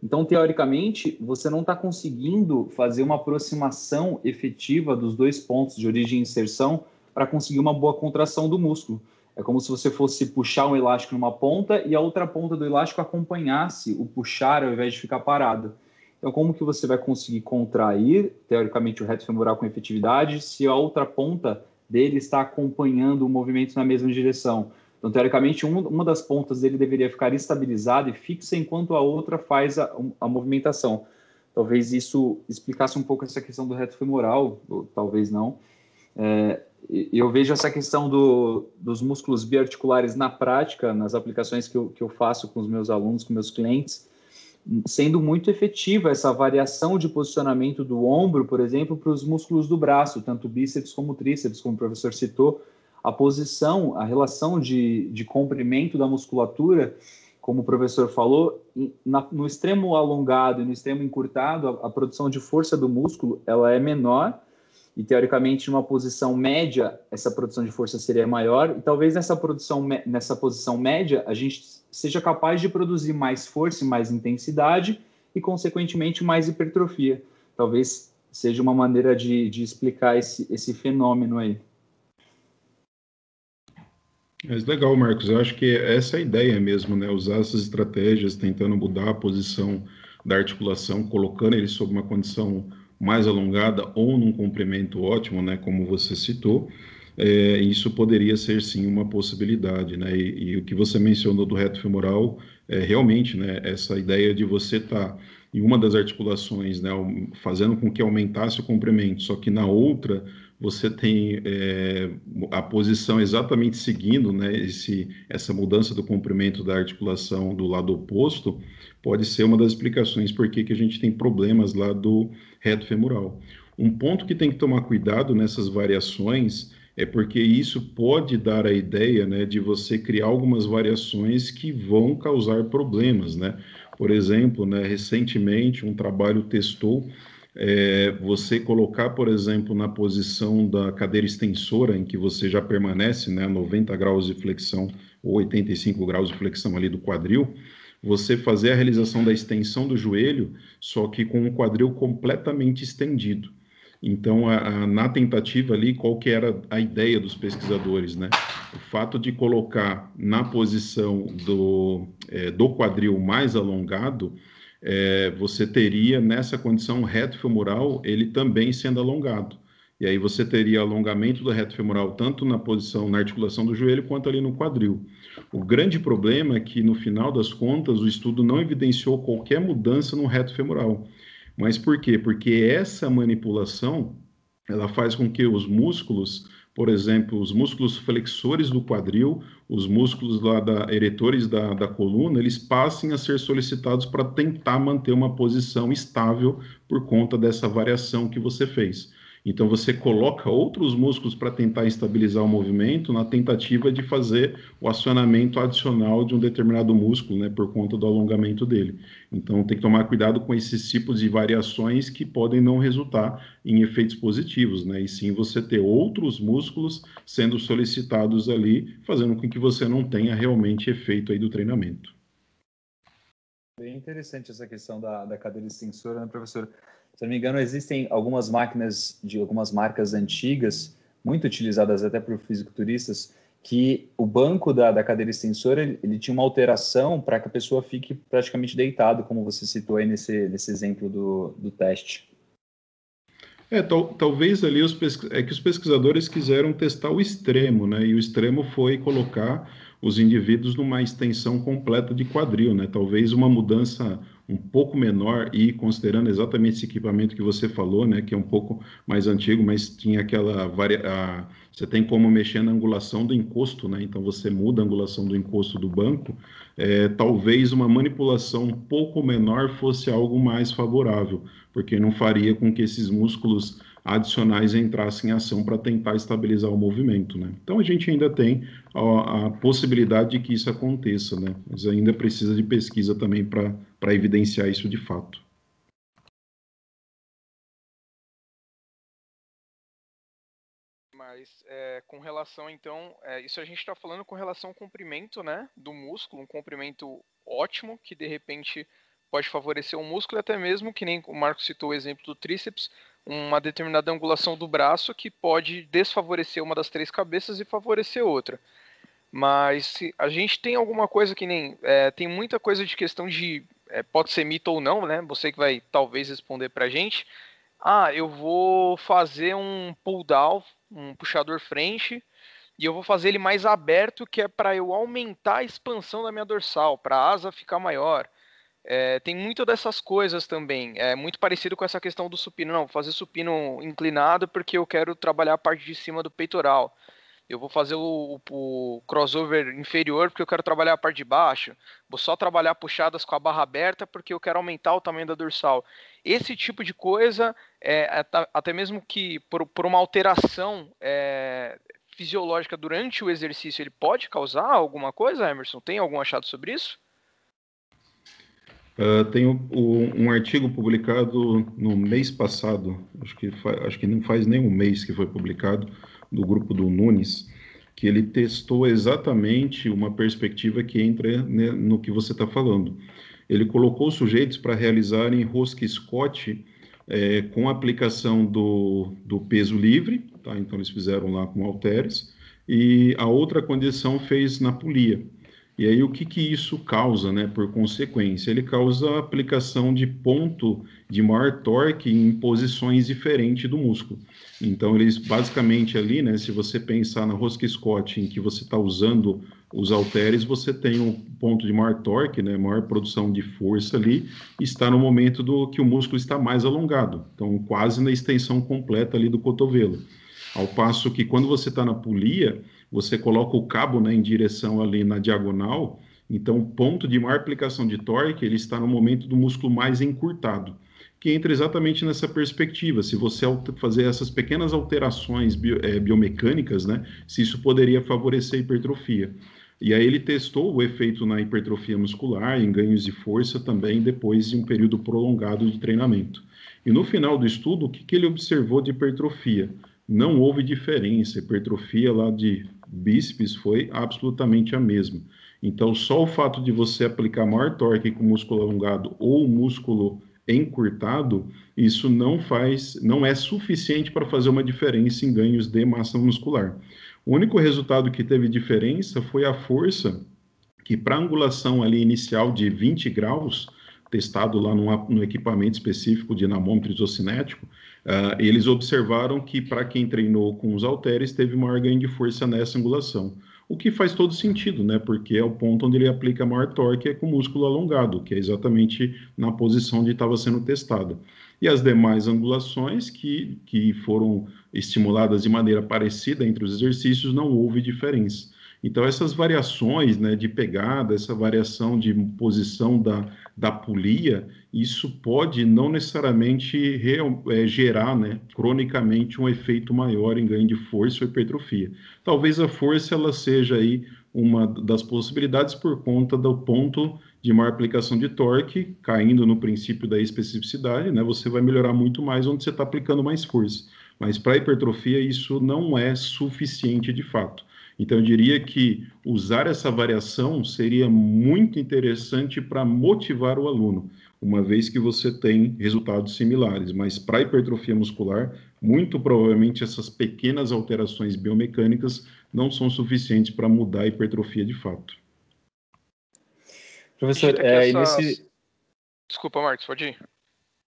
[0.02, 6.18] Então, teoricamente, você não está conseguindo fazer uma aproximação efetiva dos dois pontos de origem
[6.18, 9.00] e inserção para conseguir uma boa contração do músculo.
[9.36, 12.64] É como se você fosse puxar um elástico numa ponta e a outra ponta do
[12.64, 15.72] elástico acompanhasse o puxar ao invés de ficar parado.
[16.20, 20.74] Então, como que você vai conseguir contrair, teoricamente, o reto femoral com efetividade se a
[20.74, 24.70] outra ponta dele está acompanhando o movimento na mesma direção?
[24.98, 29.38] Então, teoricamente, um, uma das pontas dele deveria ficar estabilizada e fixa, enquanto a outra
[29.38, 31.06] faz a, a movimentação.
[31.54, 35.56] Talvez isso explicasse um pouco essa questão do reto femoral, ou talvez não.
[36.14, 36.60] É,
[37.10, 42.02] eu vejo essa questão do, dos músculos biarticulares na prática, nas aplicações que eu, que
[42.02, 44.06] eu faço com os meus alunos, com meus clientes,
[44.86, 49.76] sendo muito efetiva essa variação de posicionamento do ombro, por exemplo, para os músculos do
[49.76, 52.62] braço, tanto bíceps como tríceps, como o professor citou,
[53.02, 56.94] a posição, a relação de, de comprimento da musculatura,
[57.40, 58.62] como o professor falou,
[59.04, 63.40] na, no extremo alongado e no extremo encurtado, a, a, produção de força do músculo
[63.46, 64.38] ela é menor
[64.96, 69.88] e teoricamente numa posição média essa produção de força seria maior e talvez nessa produção
[70.04, 75.00] nessa posição média a gente seja capaz de produzir mais força e mais intensidade
[75.34, 77.22] e consequentemente mais hipertrofia.
[77.56, 81.58] Talvez seja uma maneira de, de explicar esse, esse fenômeno aí.
[84.44, 85.28] Mas legal, Marcos.
[85.28, 87.10] Eu acho que essa é a ideia mesmo, né?
[87.10, 89.84] Usar essas estratégias, tentando mudar a posição
[90.24, 92.66] da articulação, colocando ele sob uma condição
[93.00, 95.56] mais alongada ou num comprimento ótimo, né?
[95.56, 96.68] Como você citou.
[97.16, 100.16] É, isso poderia ser sim uma possibilidade, né?
[100.16, 103.60] E, e, o que você mencionou do reto femoral é realmente, né?
[103.64, 105.18] Essa ideia de você estar tá
[105.52, 106.90] em uma das articulações, né?
[107.42, 110.24] Fazendo com que aumentasse o comprimento, só que na outra
[110.60, 112.10] você tem é,
[112.50, 118.60] a posição exatamente seguindo né, esse, essa mudança do comprimento da articulação do lado oposto,
[119.02, 122.86] pode ser uma das explicações por que, que a gente tem problemas lá do reto
[122.86, 123.40] femoral.
[123.78, 128.72] Um ponto que tem que tomar cuidado nessas variações é porque isso pode dar a
[128.72, 133.34] ideia né, de você criar algumas variações que vão causar problemas.
[133.36, 133.56] Né?
[133.96, 137.08] Por exemplo, né, recentemente um trabalho testou
[137.56, 143.30] é, você colocar, por exemplo, na posição da cadeira extensora, em que você já permanece
[143.30, 144.88] né, a 90 graus de flexão
[145.22, 147.54] ou 85 graus de flexão ali do quadril,
[148.02, 153.52] você fazer a realização da extensão do joelho, só que com o quadril completamente estendido.
[154.02, 158.34] Então, a, a, na tentativa ali, qual que era a ideia dos pesquisadores, né?
[158.72, 164.34] O fato de colocar na posição do, é, do quadril mais alongado,
[164.80, 169.58] é, você teria nessa condição reto femoral ele também sendo alongado.
[170.00, 174.04] E aí você teria alongamento do reto femoral tanto na posição, na articulação do joelho,
[174.04, 175.04] quanto ali no quadril.
[175.52, 180.16] O grande problema é que, no final das contas, o estudo não evidenciou qualquer mudança
[180.16, 181.06] no reto femoral.
[181.56, 182.18] Mas por quê?
[182.18, 184.16] Porque essa manipulação
[184.68, 190.40] ela faz com que os músculos por exemplo, os músculos flexores do quadril, os músculos
[190.40, 195.34] lá da eretores da, da coluna, eles passem a ser solicitados para tentar manter uma
[195.34, 199.12] posição estável por conta dessa variação que você fez.
[199.44, 204.88] Então você coloca outros músculos para tentar estabilizar o movimento na tentativa de fazer o
[204.88, 209.00] acionamento adicional de um determinado músculo, né, por conta do alongamento dele.
[209.32, 213.80] Então tem que tomar cuidado com esses tipos de variações que podem não resultar em
[213.80, 219.58] efeitos positivos, né, e sim você ter outros músculos sendo solicitados ali, fazendo com que
[219.58, 222.14] você não tenha realmente efeito aí do treinamento.
[223.78, 226.68] Bem interessante essa questão da, da cadeira extensora, né, professor?
[227.20, 232.38] Se não me engano, existem algumas máquinas de algumas marcas antigas, muito utilizadas até por
[232.38, 237.46] fisiculturistas, que o banco da, da cadeira extensora ele, ele tinha uma alteração para que
[237.46, 242.26] a pessoa fique praticamente deitado, como você citou aí nesse, nesse exemplo do, do teste.
[243.70, 244.96] É, tal, talvez ali os
[245.30, 248.02] é que os pesquisadores quiseram testar o extremo, né?
[248.02, 252.88] E o extremo foi colocar os indivíduos numa extensão completa de quadril, né?
[252.90, 254.18] Talvez uma mudança
[254.50, 258.42] um pouco menor e considerando exatamente esse equipamento que você falou, né, que é um
[258.42, 261.00] pouco mais antigo, mas tinha aquela varia...
[261.04, 261.44] A...
[261.72, 264.02] você tem como mexer na angulação do encosto, né?
[264.02, 266.36] Então você muda a angulação do encosto do banco.
[266.76, 272.72] É, talvez uma manipulação um pouco menor fosse algo mais favorável, porque não faria com
[272.72, 277.50] que esses músculos adicionais entrassem em ação para tentar estabilizar o movimento, né?
[277.62, 278.62] Então a gente ainda tem
[278.94, 281.54] a, a possibilidade de que isso aconteça, né?
[281.70, 283.74] Mas ainda precisa de pesquisa também para
[284.08, 285.44] evidenciar isso de fato.
[291.12, 295.42] Mas é, com relação, então, é, isso a gente está falando com relação ao comprimento,
[295.42, 298.86] né, do músculo, um comprimento ótimo que de repente
[299.30, 302.34] pode favorecer o músculo e até mesmo, que nem o Marco citou o exemplo do
[302.34, 302.90] tríceps,
[303.24, 308.58] uma determinada angulação do braço que pode desfavorecer uma das três cabeças e favorecer outra.
[309.30, 311.78] Mas a gente tem alguma coisa que nem.
[311.82, 313.64] É, tem muita coisa de questão de.
[313.90, 315.20] É, pode ser mito ou não, né?
[315.22, 317.26] Você que vai talvez responder pra gente.
[317.80, 322.22] Ah, eu vou fazer um pull down, um puxador frente,
[322.78, 326.32] e eu vou fazer ele mais aberto, que é para eu aumentar a expansão da
[326.32, 328.28] minha dorsal, para a asa ficar maior.
[328.84, 330.94] É, tem muito dessas coisas também.
[330.96, 332.72] É muito parecido com essa questão do supino.
[332.72, 336.96] Não, fazer supino inclinado porque eu quero trabalhar a parte de cima do peitoral.
[337.50, 341.76] Eu vou fazer o, o, crossover inferior porque eu quero trabalhar a parte de baixo.
[342.08, 345.34] Vou só trabalhar puxadas com a barra aberta porque eu quero aumentar o tamanho da
[345.34, 345.84] dorsal.
[346.24, 351.76] Esse tipo de coisa, é, até mesmo que por, por uma alteração é,
[352.16, 355.80] fisiológica durante o exercício, ele pode causar alguma coisa, Emerson?
[355.80, 357.00] Tem algum achado sobre isso?
[358.96, 359.58] Uh, tem o,
[360.14, 363.50] um artigo publicado no mês passado, acho que,
[363.86, 365.90] acho que não faz nem um mês que foi publicado,
[366.30, 367.48] do grupo do Nunes,
[367.94, 372.96] que ele testou exatamente uma perspectiva que entra né, no que você está falando.
[373.48, 376.64] Ele colocou sujeitos para realizarem rosca Scott
[377.08, 380.56] é, com aplicação do, do peso livre, tá?
[380.56, 382.32] então eles fizeram lá com halteres,
[382.68, 385.20] e a outra condição fez na polia.
[385.80, 388.50] E aí o que, que isso causa, né, por consequência?
[388.50, 394.20] Ele causa a aplicação de ponto de maior torque em posições diferentes do músculo.
[394.60, 398.76] Então eles basicamente ali, né, se você pensar na rosca Scott em que você está
[398.76, 399.40] usando
[399.72, 404.28] os halteres, você tem um ponto de maior torque, né, maior produção de força ali,
[404.60, 409.16] está no momento do que o músculo está mais alongado, então quase na extensão completa
[409.16, 409.98] ali do cotovelo.
[410.54, 412.60] Ao passo que quando você está na polia,
[412.90, 417.36] você coloca o cabo né, em direção ali na diagonal, então o ponto de maior
[417.36, 420.76] aplicação de torque ele está no momento do músculo mais encurtado,
[421.18, 423.02] que entra exatamente nessa perspectiva.
[423.02, 428.62] Se você fazer essas pequenas alterações bio, é, biomecânicas, né, se isso poderia favorecer a
[428.62, 429.34] hipertrofia.
[429.80, 434.50] E aí ele testou o efeito na hipertrofia muscular, em ganhos de força também, depois
[434.50, 436.42] de um período prolongado de treinamento.
[436.84, 439.70] E no final do estudo, o que, que ele observou de hipertrofia?
[440.06, 445.20] Não houve diferença, hipertrofia lá de bíceps foi absolutamente a mesma.
[445.62, 451.46] Então, só o fato de você aplicar maior torque com músculo alongado ou músculo encurtado,
[451.76, 456.76] isso não faz, não é suficiente para fazer uma diferença em ganhos de massa muscular.
[457.24, 460.26] O único resultado que teve diferença foi a força
[460.84, 463.68] que para angulação ali inicial de 20 graus,
[464.10, 467.64] testado lá num equipamento específico de dinamômetro isocinético,
[468.04, 472.46] Uh, eles observaram que para quem treinou com os halteres teve maior ganho de força
[472.46, 473.36] nessa angulação,
[473.68, 474.98] o que faz todo sentido, né?
[474.98, 478.34] Porque é o ponto onde ele aplica maior torque é com o músculo alongado, que
[478.34, 481.16] é exatamente na posição onde estava sendo testada.
[481.62, 487.52] E as demais angulações que, que foram estimuladas de maneira parecida entre os exercícios não
[487.52, 488.50] houve diferença.
[488.82, 495.64] Então, essas variações né, de pegada, essa variação de posição da, da polia, isso pode
[495.64, 501.30] não necessariamente real, é, gerar né, cronicamente um efeito maior em ganho de força ou
[501.30, 501.90] hipertrofia.
[502.24, 507.70] Talvez a força ela seja aí uma das possibilidades por conta do ponto de maior
[507.70, 512.62] aplicação de torque, caindo no princípio da especificidade, né, você vai melhorar muito mais onde
[512.62, 513.84] você está aplicando mais força.
[514.20, 517.64] Mas para hipertrofia isso não é suficiente de fato.
[518.00, 524.62] Então, eu diria que usar essa variação seria muito interessante para motivar o aluno, uma
[524.62, 526.92] vez que você tem resultados similares.
[526.92, 534.02] Mas para hipertrofia muscular, muito provavelmente essas pequenas alterações biomecânicas não são suficientes para mudar
[534.02, 535.14] a hipertrofia de fato.
[537.18, 538.16] Professor, é, essas...
[538.16, 538.50] nesse...
[539.28, 540.18] Desculpa, Marcos, pode ir.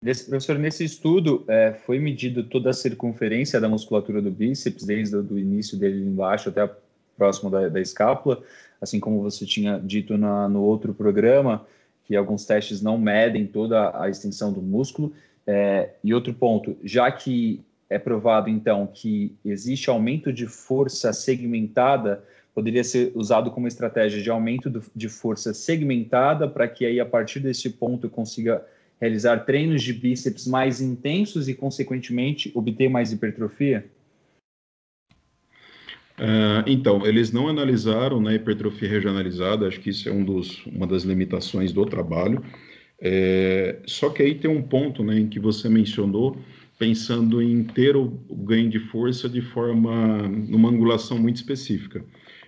[0.02, 5.16] Nesse, professor, nesse estudo é, foi medido toda a circunferência da musculatura do bíceps, desde
[5.16, 6.68] o início dele embaixo até
[7.16, 8.42] próximo da, da escápula,
[8.82, 11.68] assim como você tinha dito na, no outro programa,
[12.12, 15.14] que alguns testes não medem toda a extensão do músculo.
[15.48, 22.22] É, e outro ponto, já que é provado então que existe aumento de força segmentada,
[22.54, 27.06] poderia ser usado como estratégia de aumento do, de força segmentada para que aí a
[27.06, 28.62] partir desse ponto consiga
[29.00, 33.86] realizar treinos de bíceps mais intensos e, consequentemente, obter mais hipertrofia?
[36.22, 40.64] Uh, então, eles não analisaram na né, hipertrofia regionalizada, acho que isso é um dos,
[40.68, 42.44] uma das limitações do trabalho.
[43.00, 46.38] É, só que aí tem um ponto né, em que você mencionou,
[46.78, 52.06] pensando em ter o, o ganho de força de forma, numa angulação muito específica.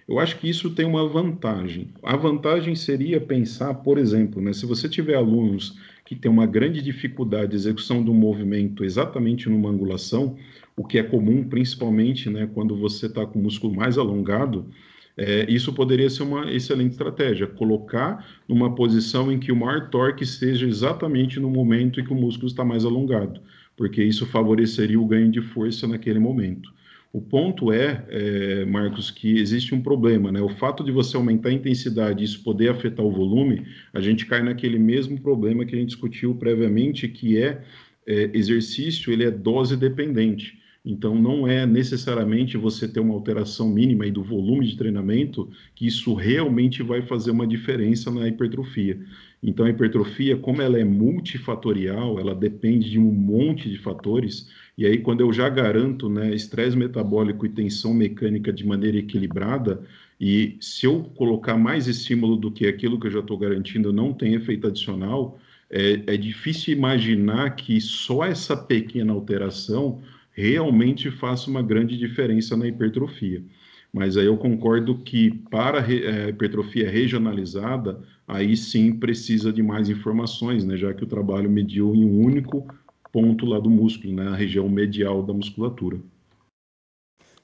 [0.08, 1.88] Eu acho que isso tem uma vantagem.
[2.04, 6.80] A vantagem seria pensar, por exemplo, né, se você tiver alunos que têm uma grande
[6.80, 10.38] dificuldade de execução do movimento exatamente numa angulação,
[10.76, 14.68] o que é comum principalmente né, quando você está com o músculo mais alongado,
[15.16, 20.24] é, isso poderia ser uma excelente estratégia, colocar numa posição em que o maior torque
[20.24, 23.40] esteja exatamente no momento em que o músculo está mais alongado,
[23.78, 26.74] porque isso favoreceria o ganho de força naquele momento.
[27.12, 30.42] O ponto é, é, Marcos, que existe um problema, né?
[30.42, 34.26] O fato de você aumentar a intensidade e isso poder afetar o volume, a gente
[34.26, 37.62] cai naquele mesmo problema que a gente discutiu previamente, que é,
[38.08, 40.58] é exercício, ele é dose dependente.
[40.86, 46.14] Então, não é necessariamente você ter uma alteração mínima do volume de treinamento que isso
[46.14, 49.00] realmente vai fazer uma diferença na hipertrofia.
[49.42, 54.86] Então, a hipertrofia, como ela é multifatorial, ela depende de um monte de fatores, e
[54.86, 59.84] aí, quando eu já garanto né, estresse metabólico e tensão mecânica de maneira equilibrada,
[60.20, 64.14] e se eu colocar mais estímulo do que aquilo que eu já estou garantindo não
[64.14, 70.02] tem efeito adicional, é, é difícil imaginar que só essa pequena alteração
[70.34, 73.44] realmente faça uma grande diferença na hipertrofia.
[73.94, 79.88] Mas aí eu concordo que para a é, hipertrofia regionalizada, aí sim precisa de mais
[79.88, 82.68] informações, né, já que o trabalho mediu em um único
[83.12, 86.00] ponto lá do músculo, né, região medial da musculatura.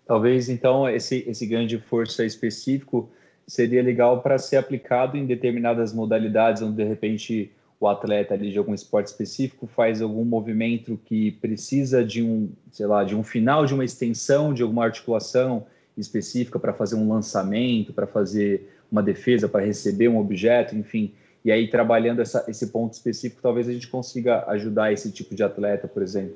[0.08, 3.12] Talvez então esse esse ganho de força específico
[3.46, 8.58] seria legal para ser aplicado em determinadas modalidades, onde de repente o atleta ali de
[8.58, 13.66] algum esporte específico faz algum movimento que precisa de um, sei lá, de um final
[13.66, 15.66] de uma extensão de alguma articulação
[15.98, 21.14] específica para fazer um lançamento, para fazer uma defesa, para receber um objeto, enfim.
[21.44, 25.44] E aí, trabalhando essa, esse ponto específico, talvez a gente consiga ajudar esse tipo de
[25.44, 26.36] atleta, por exemplo.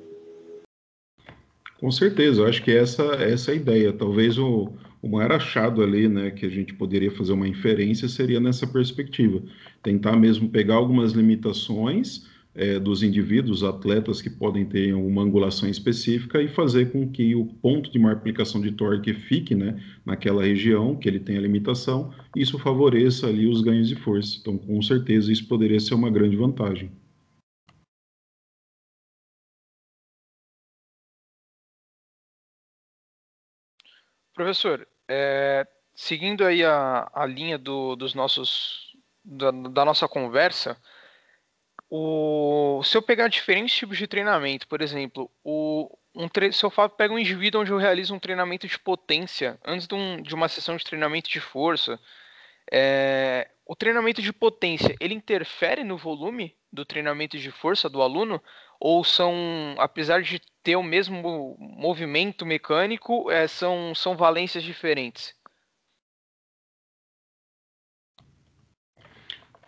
[1.78, 3.92] Com certeza, eu acho que essa, essa é a ideia.
[3.92, 4.72] Talvez o,
[5.04, 9.42] o maior achado ali, né, que a gente poderia fazer uma inferência seria nessa perspectiva.
[9.82, 16.40] Tentar mesmo pegar algumas limitações é, dos indivíduos, atletas que podem ter uma angulação específica
[16.40, 20.96] e fazer com que o ponto de maior aplicação de torque fique né, naquela região
[20.96, 24.38] que ele tem a limitação, e isso favoreça ali os ganhos de força.
[24.40, 26.90] Então, com certeza, isso poderia ser uma grande vantagem.
[34.34, 38.92] Professor, é, seguindo aí a, a linha do, dos nossos
[39.24, 40.76] da, da nossa conversa,
[41.90, 47.14] o, se eu pegar diferentes tipos de treinamento, por exemplo, o, um se eu pego
[47.14, 50.76] um indivíduo onde eu realizo um treinamento de potência antes de, um, de uma sessão
[50.76, 51.98] de treinamento de força,
[52.70, 58.42] é, o treinamento de potência ele interfere no volume do treinamento de força do aluno
[58.84, 59.34] ou são,
[59.78, 65.34] apesar de ter o mesmo movimento mecânico, é, são, são valências diferentes?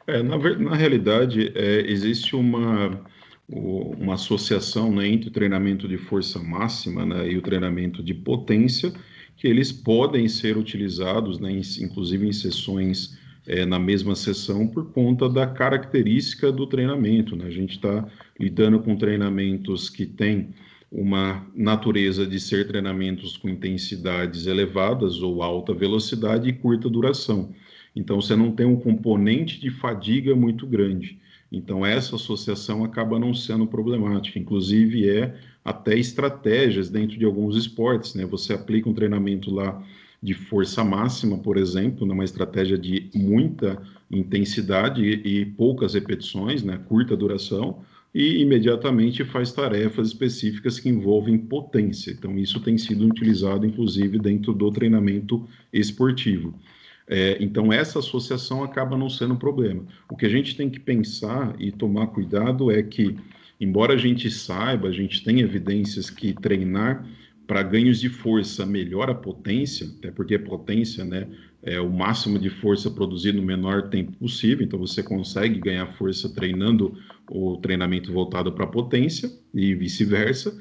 [0.07, 3.03] É, na, na realidade, é, existe uma,
[3.49, 8.93] uma associação né, entre o treinamento de força máxima né, e o treinamento de potência,
[9.35, 14.93] que eles podem ser utilizados, né, em, inclusive em sessões é, na mesma sessão, por
[14.93, 17.35] conta da característica do treinamento.
[17.35, 17.47] Né?
[17.47, 18.07] A gente está
[18.39, 20.51] lidando com treinamentos que têm
[20.91, 27.53] uma natureza de ser treinamentos com intensidades elevadas ou alta velocidade e curta duração.
[27.95, 31.19] Então, você não tem um componente de fadiga muito grande.
[31.51, 34.39] Então, essa associação acaba não sendo problemática.
[34.39, 35.35] Inclusive, é
[35.65, 38.15] até estratégias dentro de alguns esportes.
[38.15, 38.25] Né?
[38.27, 39.83] Você aplica um treinamento lá
[40.23, 43.81] de força máxima, por exemplo, numa estratégia de muita
[44.11, 46.79] intensidade e, poucas repetições, né?
[46.89, 47.83] curta duração,
[48.17, 52.11] e imediatamente faz tarefas específicas que envolvem potência.
[52.13, 56.59] Então, isso tem sido utilizado, inclusive, dentro do treinamento esportivo.
[57.07, 59.85] É, então, essa associação acaba não sendo um problema.
[60.11, 63.15] O que a gente tem que pensar e tomar cuidado é que,
[63.61, 67.07] embora a gente saiba, a gente tem evidências que treinar
[67.47, 71.29] para ganhos de força melhora a potência, até porque a potência né,
[71.63, 76.29] é o máximo de força produzido no menor tempo possível, então você consegue ganhar força
[76.29, 76.97] treinando
[77.31, 80.57] o treinamento voltado para potência e vice-versa.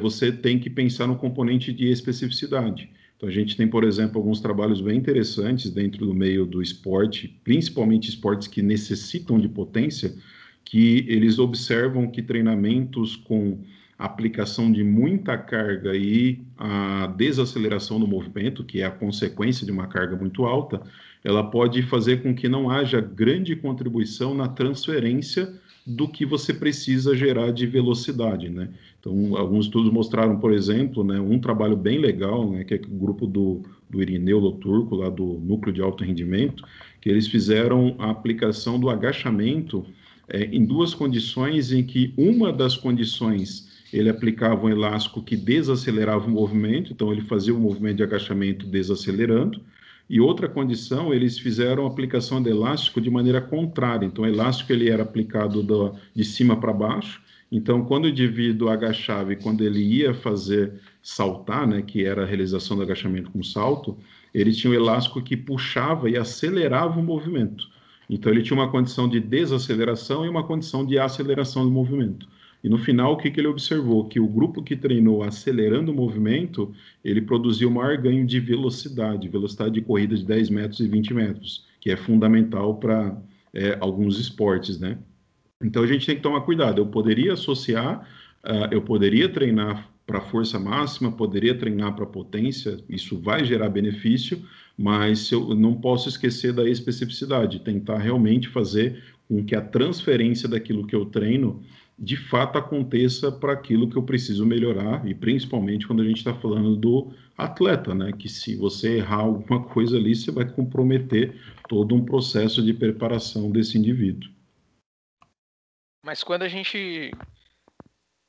[0.00, 2.90] Você tem que pensar no componente de especificidade.
[3.16, 7.40] Então, a gente tem, por exemplo, alguns trabalhos bem interessantes dentro do meio do esporte,
[7.42, 10.14] principalmente esportes que necessitam de potência,
[10.62, 13.60] que eles observam que treinamentos com
[13.98, 19.86] aplicação de muita carga e a desaceleração do movimento, que é a consequência de uma
[19.86, 20.82] carga muito alta,
[21.24, 25.54] ela pode fazer com que não haja grande contribuição na transferência
[25.86, 28.70] do que você precisa gerar de velocidade, né?
[28.98, 32.98] Então, alguns estudos mostraram, por exemplo, né, um trabalho bem legal, né, que é o
[32.98, 36.64] grupo do, do Irineu Loturco, lá do Núcleo de Alto Rendimento,
[37.00, 39.86] que eles fizeram a aplicação do agachamento
[40.28, 46.26] é, em duas condições em que uma das condições ele aplicava um elástico que desacelerava
[46.26, 49.60] o movimento, então ele fazia o movimento de agachamento desacelerando,
[50.08, 54.06] e outra condição, eles fizeram a aplicação de elástico de maneira contrária.
[54.06, 57.20] Então, o elástico ele era aplicado do, de cima para baixo.
[57.50, 62.26] Então, quando o indivíduo agachava e quando ele ia fazer saltar, né, que era a
[62.26, 63.98] realização do agachamento com salto,
[64.32, 67.68] ele tinha um elástico que puxava e acelerava o movimento.
[68.08, 72.28] Então, ele tinha uma condição de desaceleração e uma condição de aceleração do movimento.
[72.66, 74.08] E no final, o que, que ele observou?
[74.08, 79.74] Que o grupo que treinou acelerando o movimento, ele produziu maior ganho de velocidade, velocidade
[79.74, 83.16] de corrida de 10 metros e 20 metros, que é fundamental para
[83.54, 84.98] é, alguns esportes, né?
[85.62, 86.80] Então a gente tem que tomar cuidado.
[86.80, 88.04] Eu poderia associar,
[88.44, 94.42] uh, eu poderia treinar para força máxima, poderia treinar para potência, isso vai gerar benefício,
[94.76, 100.84] mas eu não posso esquecer da especificidade, tentar realmente fazer com que a transferência daquilo
[100.84, 101.62] que eu treino
[101.98, 106.34] de fato aconteça para aquilo que eu preciso melhorar, e principalmente quando a gente está
[106.34, 108.12] falando do atleta, né?
[108.12, 113.50] Que se você errar alguma coisa ali, você vai comprometer todo um processo de preparação
[113.50, 114.30] desse indivíduo.
[116.04, 117.10] Mas quando a gente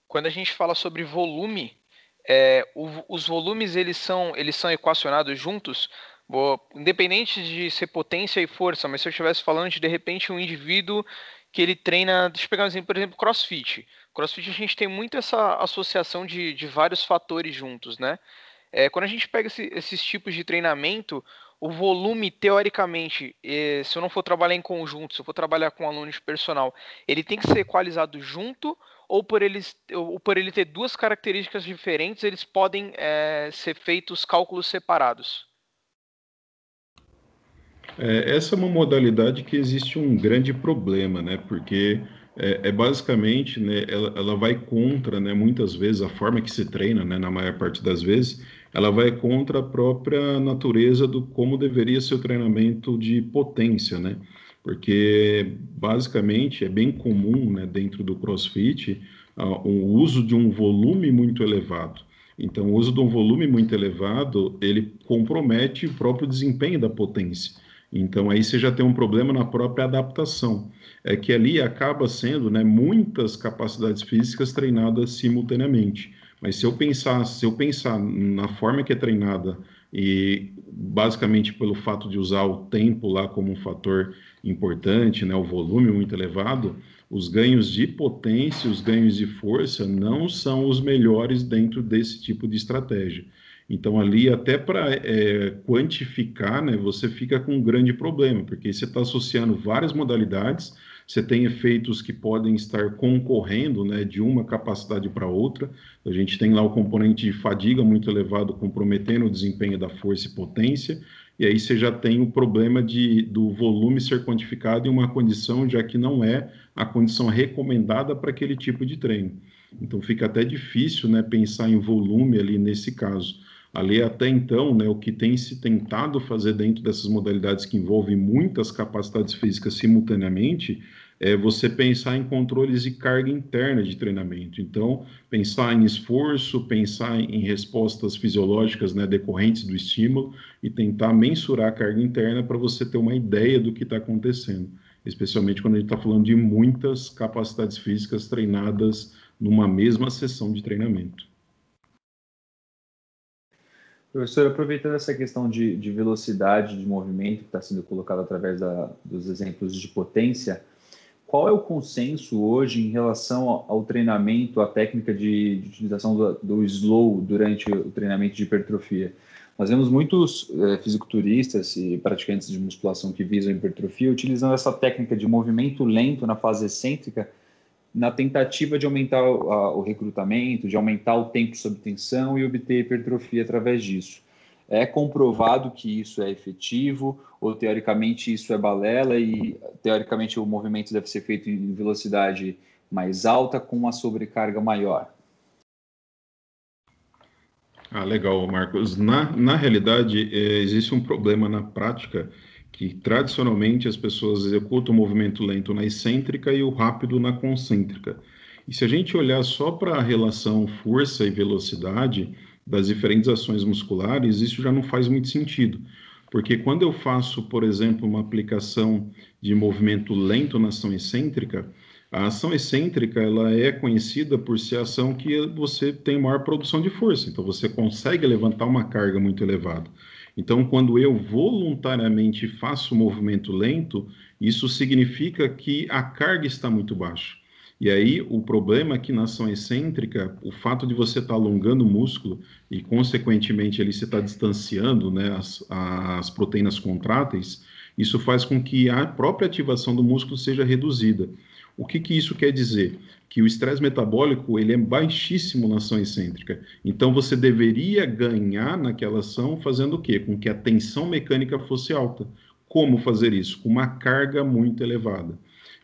[0.08, 1.76] quando a gente fala sobre volume,
[2.28, 5.90] é, o, os volumes eles são eles são equacionados juntos,
[6.74, 8.88] independente de ser potência e força.
[8.88, 11.06] Mas se eu estivesse falando de de repente um indivíduo
[11.58, 13.88] que ele treina, deixa eu pegar um exemplo, por exemplo, crossfit.
[14.14, 18.20] Crossfit a gente tem muito essa associação de, de vários fatores juntos, né?
[18.72, 21.26] É, quando a gente pega esse, esses tipos de treinamento,
[21.60, 25.72] o volume, teoricamente, é, se eu não for trabalhar em conjunto, se eu for trabalhar
[25.72, 26.76] com um aluno de personal,
[27.08, 28.78] ele tem que ser equalizado junto
[29.10, 29.42] ou por,
[29.96, 35.48] ou por ele ter duas características diferentes, eles podem é, ser feitos cálculos separados?
[38.00, 41.38] É, essa é uma modalidade que existe um grande problema, né?
[41.38, 42.00] Porque
[42.36, 46.66] é, é basicamente, né, ela, ela, vai contra, né, muitas vezes, a forma que se
[46.66, 51.58] treina, né, na maior parte das vezes, ela vai contra a própria natureza do como
[51.58, 54.18] deveria ser o treinamento de potência, né?
[54.64, 59.02] Porque, basicamente, é bem comum, né, dentro do CrossFit,
[59.36, 62.02] uh, o uso de um volume muito elevado.
[62.38, 67.54] Então, o uso de um volume muito elevado, ele compromete o próprio desempenho da potência.
[67.92, 70.70] Então aí você já tem um problema na própria adaptação,
[71.04, 76.14] é que ali acaba sendo, né, muitas capacidades físicas treinadas simultaneamente.
[76.42, 79.58] Mas se eu pensar, se eu pensar na forma que é treinada
[79.92, 84.14] e basicamente pelo fato de usar o tempo lá como um fator
[84.44, 86.76] importante, né, o volume muito elevado,
[87.10, 92.48] os ganhos de potência, os ganhos de força não são os melhores dentro desse tipo
[92.48, 93.26] de estratégia.
[93.70, 98.86] Então, ali, até para é, quantificar, né, você fica com um grande problema, porque você
[98.86, 100.74] está associando várias modalidades,
[101.06, 105.70] você tem efeitos que podem estar concorrendo né, de uma capacidade para outra.
[106.06, 110.28] A gente tem lá o componente de fadiga muito elevado, comprometendo o desempenho da força
[110.28, 111.02] e potência,
[111.40, 115.70] e aí você já tem o problema de, do volume ser quantificado em uma condição
[115.70, 119.40] já que não é a condição recomendada para aquele tipo de treino.
[119.82, 123.40] Então fica até difícil né, pensar em volume ali nesse caso.
[123.78, 128.16] Ali até então, né, o que tem se tentado fazer dentro dessas modalidades que envolvem
[128.16, 130.82] muitas capacidades físicas simultaneamente
[131.20, 134.60] é você pensar em controles de carga interna de treinamento.
[134.60, 141.68] Então, pensar em esforço, pensar em respostas fisiológicas né, decorrentes do estímulo e tentar mensurar
[141.68, 144.72] a carga interna para você ter uma ideia do que está acontecendo.
[145.06, 150.64] especialmente quando a gente está falando de muitas capacidades físicas treinadas numa mesma sessão de
[150.64, 151.37] treinamento.
[154.18, 158.90] Professor, aproveitando essa questão de, de velocidade de movimento que está sendo colocado através da,
[159.06, 160.64] dos exemplos de potência,
[161.28, 166.18] qual é o consenso hoje em relação ao, ao treinamento, à técnica de, de utilização
[166.18, 169.14] do, do, slow durante o treinamento de hipertrofia?
[169.56, 175.16] Nós vemos muitos é, fisiculturistas e praticantes de musculação que visam hipertrofia utilizando essa técnica
[175.16, 177.30] de movimento lento na fase excêntrica
[177.98, 183.42] na tentativa de aumentar o, recrutamento, de aumentar o tempo sob tensão e obter hipertrofia
[183.42, 184.22] através disso.
[184.70, 190.94] É comprovado que isso é efetivo, ou teoricamente isso é balela e teoricamente o movimento
[190.94, 192.56] deve ser feito em velocidade
[192.92, 195.12] mais alta com uma sobrecarga maior?
[197.90, 198.96] Ah, legal, Marcos.
[198.96, 202.30] Na, na realidade, é, existe um problema na prática
[202.72, 208.20] que tradicionalmente as pessoas executam o movimento lento na excêntrica e o rápido na concêntrica.
[208.68, 213.64] E se a gente olhar só para a relação força e velocidade das diferentes ações
[213.64, 215.80] musculares, isso já não faz muito sentido.
[216.30, 219.10] Porque quando eu faço, por exemplo, uma aplicação
[219.42, 221.66] de movimento lento na ação excêntrica,
[222.12, 226.82] a ação excêntrica ela é conhecida por ser a ação que você tem maior produção
[226.82, 229.90] de força, então você consegue levantar uma carga muito elevada.
[230.38, 234.08] Então, quando eu voluntariamente faço o movimento lento,
[234.40, 237.36] isso significa que a carga está muito baixa.
[237.82, 241.84] E aí, o problema é que na ação excêntrica, o fato de você estar alongando
[241.84, 242.40] o músculo
[242.72, 247.64] e, consequentemente, ali você está distanciando né, as, as proteínas contráteis,
[247.98, 251.30] isso faz com que a própria ativação do músculo seja reduzida.
[251.78, 252.98] O que, que isso quer dizer?
[253.30, 256.60] Que o estresse metabólico ele é baixíssimo na ação excêntrica.
[256.84, 260.20] Então você deveria ganhar naquela ação fazendo o quê?
[260.20, 262.28] Com que a tensão mecânica fosse alta.
[262.68, 263.62] Como fazer isso?
[263.62, 265.38] Com uma carga muito elevada.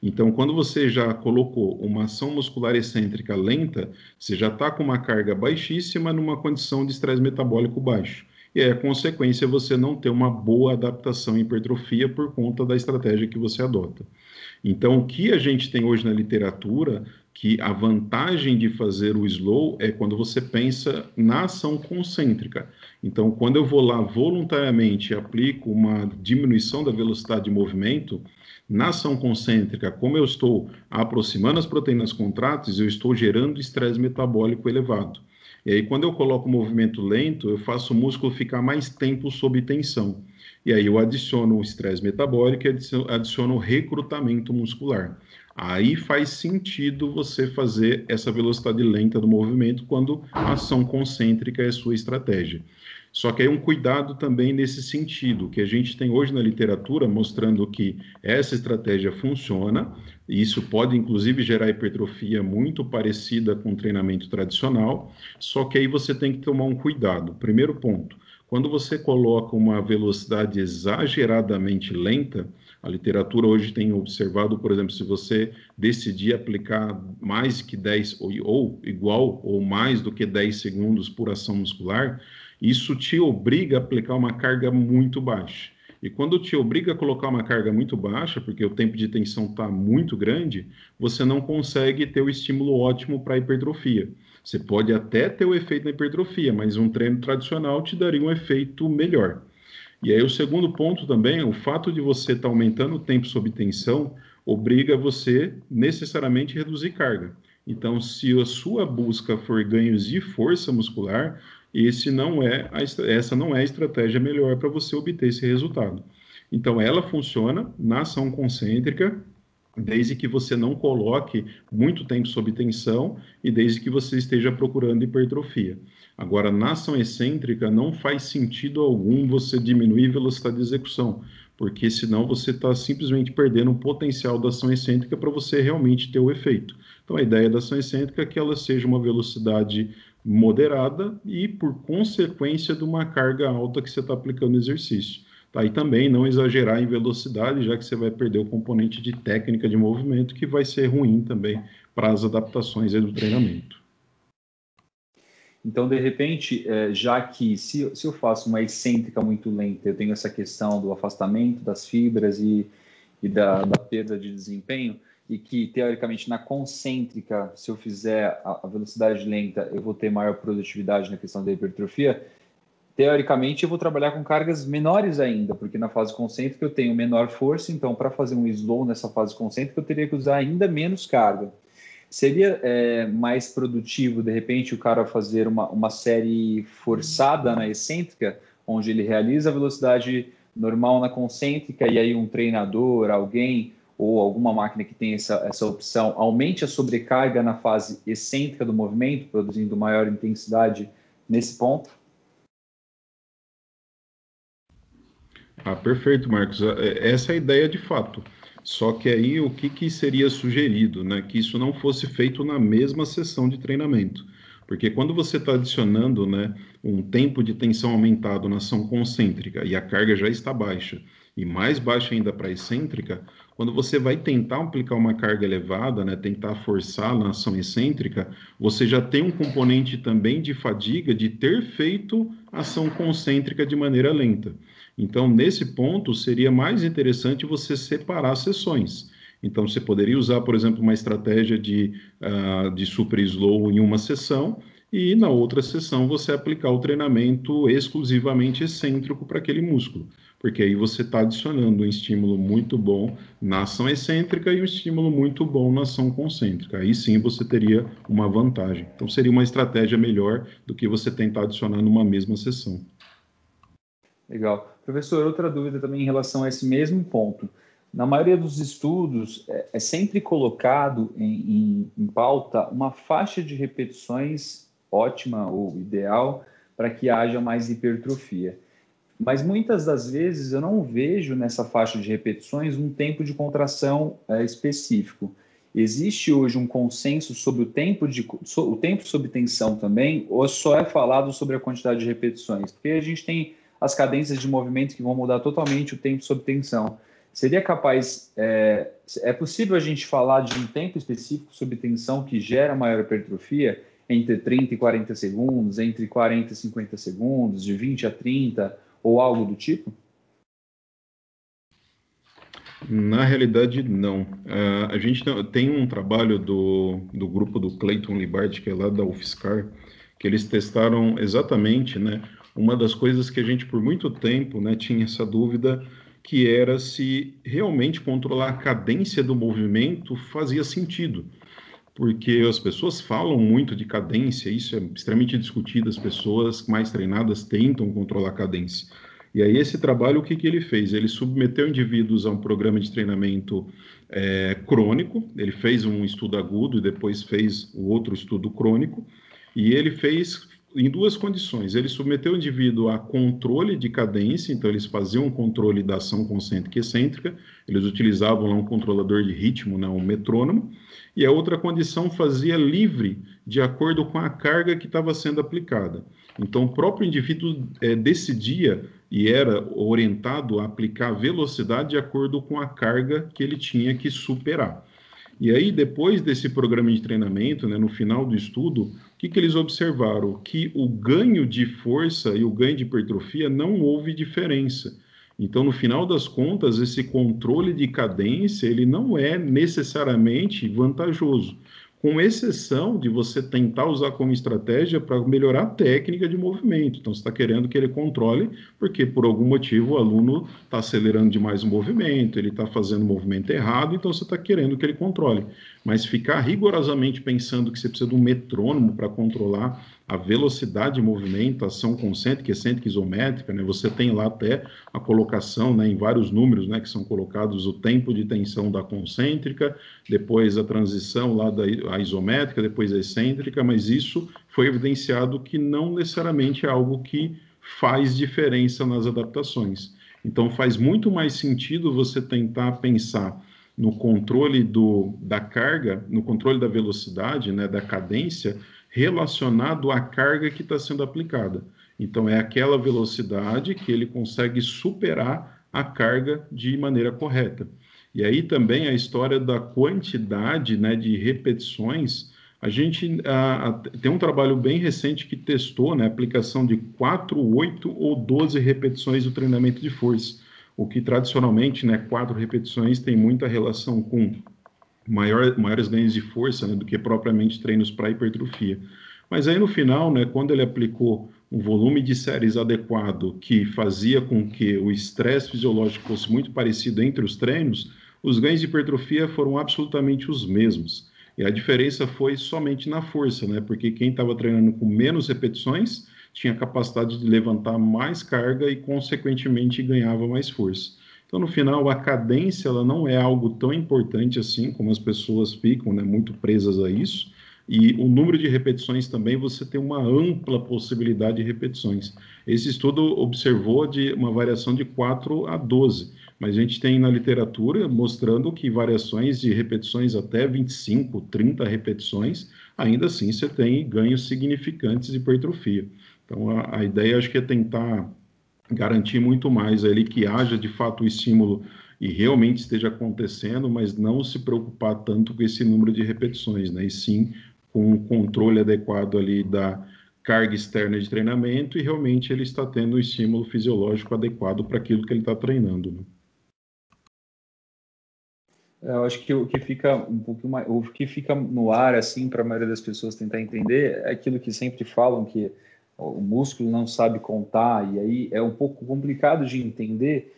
[0.05, 3.89] Então, quando você já colocou uma ação muscular excêntrica lenta,
[4.19, 8.25] você já está com uma carga baixíssima numa condição de estresse metabólico baixo.
[8.53, 12.65] E aí, a consequência é você não ter uma boa adaptação em hipertrofia por conta
[12.65, 14.05] da estratégia que você adota.
[14.63, 19.25] Então, o que a gente tem hoje na literatura, que a vantagem de fazer o
[19.25, 22.69] slow é quando você pensa na ação concêntrica.
[23.03, 28.21] Então, quando eu vou lá voluntariamente e aplico uma diminuição da velocidade de movimento,
[28.69, 34.69] na ação concêntrica, como eu estou aproximando as proteínas contráteis, eu estou gerando estresse metabólico
[34.69, 35.19] elevado.
[35.65, 39.31] E aí, quando eu coloco o movimento lento, eu faço o músculo ficar mais tempo
[39.31, 40.23] sob tensão.
[40.65, 42.69] E aí eu adiciono o estresse metabólico e
[43.09, 45.19] adiciono o recrutamento muscular.
[45.55, 51.71] Aí faz sentido você fazer essa velocidade lenta do movimento quando a ação concêntrica é
[51.71, 52.63] sua estratégia.
[53.11, 57.07] Só que aí um cuidado também nesse sentido, que a gente tem hoje na literatura
[57.07, 59.93] mostrando que essa estratégia funciona,
[60.27, 65.85] e isso pode inclusive gerar hipertrofia muito parecida com o treinamento tradicional, só que aí
[65.85, 67.35] você tem que tomar um cuidado.
[67.35, 68.17] Primeiro ponto,
[68.53, 72.47] quando você coloca uma velocidade exageradamente lenta,
[72.83, 78.31] a literatura hoje tem observado, por exemplo, se você decidir aplicar mais que 10 ou,
[78.43, 82.21] ou, igual ou mais do que 10 segundos por ação muscular,
[82.61, 85.71] isso te obriga a aplicar uma carga muito baixa.
[86.03, 89.45] E quando te obriga a colocar uma carga muito baixa, porque o tempo de tensão
[89.45, 90.67] está muito grande,
[90.99, 94.09] você não consegue ter o estímulo ótimo para a hipertrofia.
[94.43, 98.31] Você pode até ter o efeito na hipertrofia, mas um treino tradicional te daria um
[98.31, 99.41] efeito melhor.
[100.03, 103.25] E aí o segundo ponto também, o fato de você estar tá aumentando o tempo
[103.25, 104.13] sob tensão,
[104.45, 107.33] obriga você necessariamente a reduzir carga.
[107.65, 111.41] Então, se a sua busca for ganhos de força muscular,
[111.73, 116.03] esse não é a, essa não é a estratégia melhor para você obter esse resultado.
[116.51, 119.23] Então, ela funciona na ação concêntrica,
[119.75, 125.03] desde que você não coloque muito tempo sob tensão e desde que você esteja procurando
[125.03, 125.77] hipertrofia.
[126.17, 131.21] Agora, na ação excêntrica, não faz sentido algum você diminuir a velocidade de execução,
[131.57, 136.19] porque senão você está simplesmente perdendo o potencial da ação excêntrica para você realmente ter
[136.19, 136.77] o efeito.
[137.03, 139.89] Então, a ideia da ação excêntrica é que ela seja uma velocidade
[140.23, 145.21] moderada e, por consequência, de uma carga alta que você está aplicando no exercício.
[145.53, 145.63] Tá?
[145.63, 149.69] E também não exagerar em velocidade, já que você vai perder o componente de técnica
[149.69, 153.81] de movimento, que vai ser ruim também para as adaptações do treinamento.
[155.63, 160.11] Então, de repente, é, já que se, eu faço uma excêntrica muito lenta, eu tenho
[160.11, 162.65] essa questão do afastamento das fibras e,
[163.21, 164.99] e da, da perda de desempenho,
[165.29, 170.33] e que, teoricamente, na concêntrica, se eu fizer a velocidade lenta, eu vou ter maior
[170.35, 172.27] produtividade na questão da hipertrofia,
[172.95, 177.29] teoricamente eu vou trabalhar com cargas menores ainda, porque na fase concêntrica eu tenho menor
[177.29, 181.05] força, então para fazer um slow nessa fase concêntrica eu teria que usar ainda menos
[181.05, 181.51] carga.
[182.09, 188.39] Seria é, mais produtivo, de repente, o cara fazer uma, uma série forçada na excêntrica,
[188.67, 194.53] onde ele realiza a velocidade normal na concêntrica e aí um treinador, alguém ou alguma
[194.53, 199.75] máquina que tem essa, essa opção aumente a sobrecarga na fase excêntrica do movimento, produzindo
[199.75, 200.87] maior intensidade
[201.27, 201.89] nesse ponto?
[205.65, 206.61] Ah, perfeito, Marcos.
[206.61, 208.23] É, essa é a ideia de fato.
[208.63, 211.21] Só que aí o que, que seria sugerido, né?
[211.21, 214.25] Que isso não fosse feito na mesma sessão de treinamento.
[214.67, 216.53] Porque quando você está adicionando né,
[216.83, 221.01] um tempo de tensão aumentado na ação concêntrica e a carga já está baixa,
[221.35, 223.21] e mais baixa ainda para excêntrica,
[223.55, 228.87] quando você vai tentar aplicar uma carga elevada, né, tentar forçar na ação excêntrica, você
[228.87, 234.55] já tem um componente também de fadiga de ter feito ação concêntrica de maneira lenta.
[234.97, 239.11] Então, nesse ponto, seria mais interessante você separar sessões.
[239.41, 243.97] Então, você poderia usar, por exemplo, uma estratégia de, uh, de super slow em uma
[243.97, 244.59] sessão
[244.91, 250.07] e na outra sessão você aplicar o treinamento exclusivamente excêntrico para aquele músculo
[250.43, 255.09] porque aí você está adicionando um estímulo muito bom na ação excêntrica e um estímulo
[255.09, 256.79] muito bom na ação concêntrica.
[256.79, 258.89] Aí sim você teria uma vantagem.
[258.93, 262.85] Então seria uma estratégia melhor do que você tentar adicionar numa mesma sessão.
[264.33, 264.75] Legal.
[264.83, 267.47] Professor, outra dúvida também em relação a esse mesmo ponto.
[267.93, 273.53] Na maioria dos estudos, é, é sempre colocado em, em, em pauta uma faixa de
[273.53, 276.43] repetições ótima ou ideal
[276.75, 278.57] para que haja mais hipertrofia.
[279.19, 284.17] Mas muitas das vezes eu não vejo nessa faixa de repetições um tempo de contração
[284.27, 285.31] é, específico.
[285.75, 288.27] Existe hoje um consenso sobre o tempo de
[288.57, 292.71] o tempo sob tensão também, ou só é falado sobre a quantidade de repetições?
[292.71, 296.41] Porque a gente tem as cadências de movimento que vão mudar totalmente o tempo sob
[296.41, 296.97] tensão.
[297.33, 298.91] Seria capaz, é,
[299.23, 303.83] é possível a gente falar de um tempo específico sob tensão que gera maior hipertrofia?
[304.07, 309.19] Entre 30 e 40 segundos, entre 40 e 50 segundos, de 20 a 30, ou
[309.19, 309.91] algo do tipo?
[312.87, 314.21] Na realidade, não.
[314.21, 318.89] Uh, a gente tem um trabalho do, do grupo do Clayton Libart, que é lá
[318.89, 319.67] da UFSCar,
[320.17, 322.21] que eles testaram exatamente, né,
[322.55, 325.83] uma das coisas que a gente por muito tempo, né, tinha essa dúvida,
[326.23, 331.25] que era se realmente controlar a cadência do movimento fazia sentido.
[331.95, 337.43] Porque as pessoas falam muito de cadência, isso é extremamente discutido, as pessoas mais treinadas
[337.43, 338.87] tentam controlar a cadência.
[339.35, 340.93] E aí esse trabalho, o que, que ele fez?
[340.93, 343.67] Ele submeteu indivíduos a um programa de treinamento
[344.09, 349.05] é, crônico, ele fez um estudo agudo e depois fez o outro estudo crônico,
[349.55, 351.75] e ele fez em duas condições.
[351.75, 356.25] Ele submeteu o indivíduo a controle de cadência, então eles faziam um controle da ação
[356.25, 357.35] concêntrica e excêntrica,
[357.67, 360.71] eles utilizavam lá um controlador de ritmo, né, um metrônomo,
[361.15, 366.03] e a outra condição fazia livre, de acordo com a carga que estava sendo aplicada.
[366.39, 372.59] Então, o próprio indivíduo é, decidia e era orientado a aplicar velocidade de acordo com
[372.59, 374.83] a carga que ele tinha que superar.
[375.39, 378.91] E aí, depois desse programa de treinamento, né, no final do estudo,
[379.23, 380.33] que, que eles observaram?
[380.43, 384.99] Que o ganho de força e o ganho de hipertrofia não houve diferença.
[385.39, 391.57] Então, no final das contas, esse controle de cadência ele não é necessariamente vantajoso
[392.03, 396.99] com exceção de você tentar usar como estratégia para melhorar a técnica de movimento.
[396.99, 401.29] Então, você está querendo que ele controle, porque por algum motivo o aluno está acelerando
[401.29, 404.95] demais o movimento, ele está fazendo o movimento errado, então você está querendo que ele
[404.95, 405.45] controle.
[405.85, 409.81] Mas ficar rigorosamente pensando que você precisa de um metrônomo para controlar
[410.13, 413.63] a velocidade de movimento, ação concêntrica, excêntrica, isométrica, né?
[413.63, 417.73] Você tem lá até a colocação, né, em vários números, né, que são colocados o
[417.73, 419.75] tempo de tensão da concêntrica,
[420.07, 425.57] depois a transição lá da a isométrica, depois a excêntrica, mas isso foi evidenciado que
[425.57, 427.35] não necessariamente é algo que
[427.79, 429.95] faz diferença nas adaptações.
[430.23, 433.43] Então faz muito mais sentido você tentar pensar
[433.75, 438.59] no controle do, da carga, no controle da velocidade, né, da cadência,
[438.95, 441.63] relacionado à carga que está sendo aplicada.
[441.99, 447.67] Então, é aquela velocidade que ele consegue superar a carga de maneira correta.
[448.13, 452.31] E aí também a história da quantidade né, de repetições.
[452.61, 456.77] A gente a, a, tem um trabalho bem recente que testou né, a aplicação de
[456.77, 460.39] 4, 8 ou 12 repetições do treinamento de força.
[460.77, 464.35] O que tradicionalmente, né, quatro repetições tem muita relação com
[465.07, 468.79] maior, maiores ganhos de força né, do que propriamente treinos para hipertrofia.
[469.29, 474.21] Mas aí no final, né, quando ele aplicou um volume de séries adequado que fazia
[474.21, 477.91] com que o estresse fisiológico fosse muito parecido entre os treinos,
[478.21, 481.11] os ganhos de hipertrofia foram absolutamente os mesmos.
[481.37, 483.59] E a diferença foi somente na força, né?
[483.59, 489.83] Porque quem estava treinando com menos repetições tinha capacidade de levantar mais carga e, consequentemente,
[489.83, 490.91] ganhava mais força.
[491.33, 495.51] Então, no final, a cadência ela não é algo tão importante assim como as pessoas
[495.51, 496.03] ficam, né?
[496.03, 497.31] Muito presas a isso.
[497.67, 502.13] E o número de repetições também, você tem uma ampla possibilidade de repetições.
[502.45, 507.09] Esse estudo observou de uma variação de 4 a 12, mas a gente tem na
[507.09, 514.27] literatura mostrando que variações de repetições até 25, 30 repetições, ainda assim você tem ganhos
[514.27, 515.87] significantes de hipertrofia.
[516.25, 518.07] Então a, a ideia acho que é tentar
[518.73, 521.63] garantir muito mais ali que haja de fato o estímulo
[521.99, 526.85] e realmente esteja acontecendo, mas não se preocupar tanto com esse número de repetições, né?
[526.85, 527.33] E sim
[527.71, 529.83] com um controle adequado ali da
[530.23, 535.05] carga externa de treinamento e realmente ele está tendo um estímulo fisiológico adequado para aquilo
[535.05, 535.91] que ele está treinando.
[535.91, 536.03] Né?
[538.83, 541.95] É, eu acho que o que fica um pouco mais, o que fica no ar
[541.95, 545.51] assim para a maioria das pessoas tentar entender é aquilo que sempre falam que
[546.11, 550.35] o músculo não sabe contar e aí é um pouco complicado de entender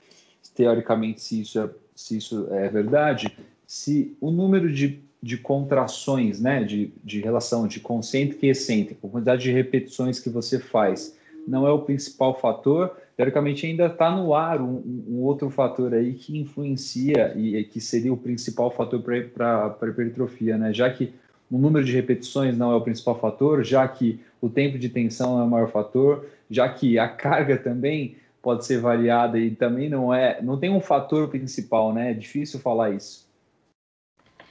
[0.54, 3.36] teoricamente se isso é, se isso é verdade,
[3.66, 9.10] se o número de de contrações, né, de, de relação de concêntrica e excêntrica, a
[9.10, 14.36] quantidade de repetições que você faz, não é o principal fator, teoricamente ainda está no
[14.36, 19.02] ar um, um, outro fator aí que influencia e que seria o principal fator
[19.34, 20.72] para a hipertrofia, né?
[20.72, 21.12] Já que
[21.50, 25.40] o número de repetições não é o principal fator, já que o tempo de tensão
[25.40, 30.14] é o maior fator, já que a carga também pode ser variada e também não
[30.14, 32.12] é, não tem um fator principal, né?
[32.12, 33.26] É difícil falar isso.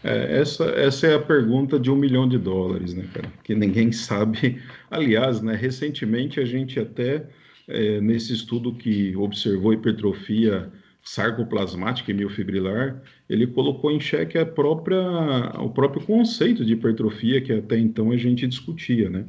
[0.03, 3.33] É, essa, essa é a pergunta de um milhão de dólares, né, cara?
[3.45, 4.61] Que ninguém sabe.
[4.91, 7.25] Aliás, né, recentemente a gente até,
[7.69, 10.73] é, nesse estudo que observou hipertrofia
[11.05, 15.01] sarcoplasmática e miofibrilar, ele colocou em xeque a própria,
[15.61, 19.25] o próprio conceito de hipertrofia que até então a gente discutia, né?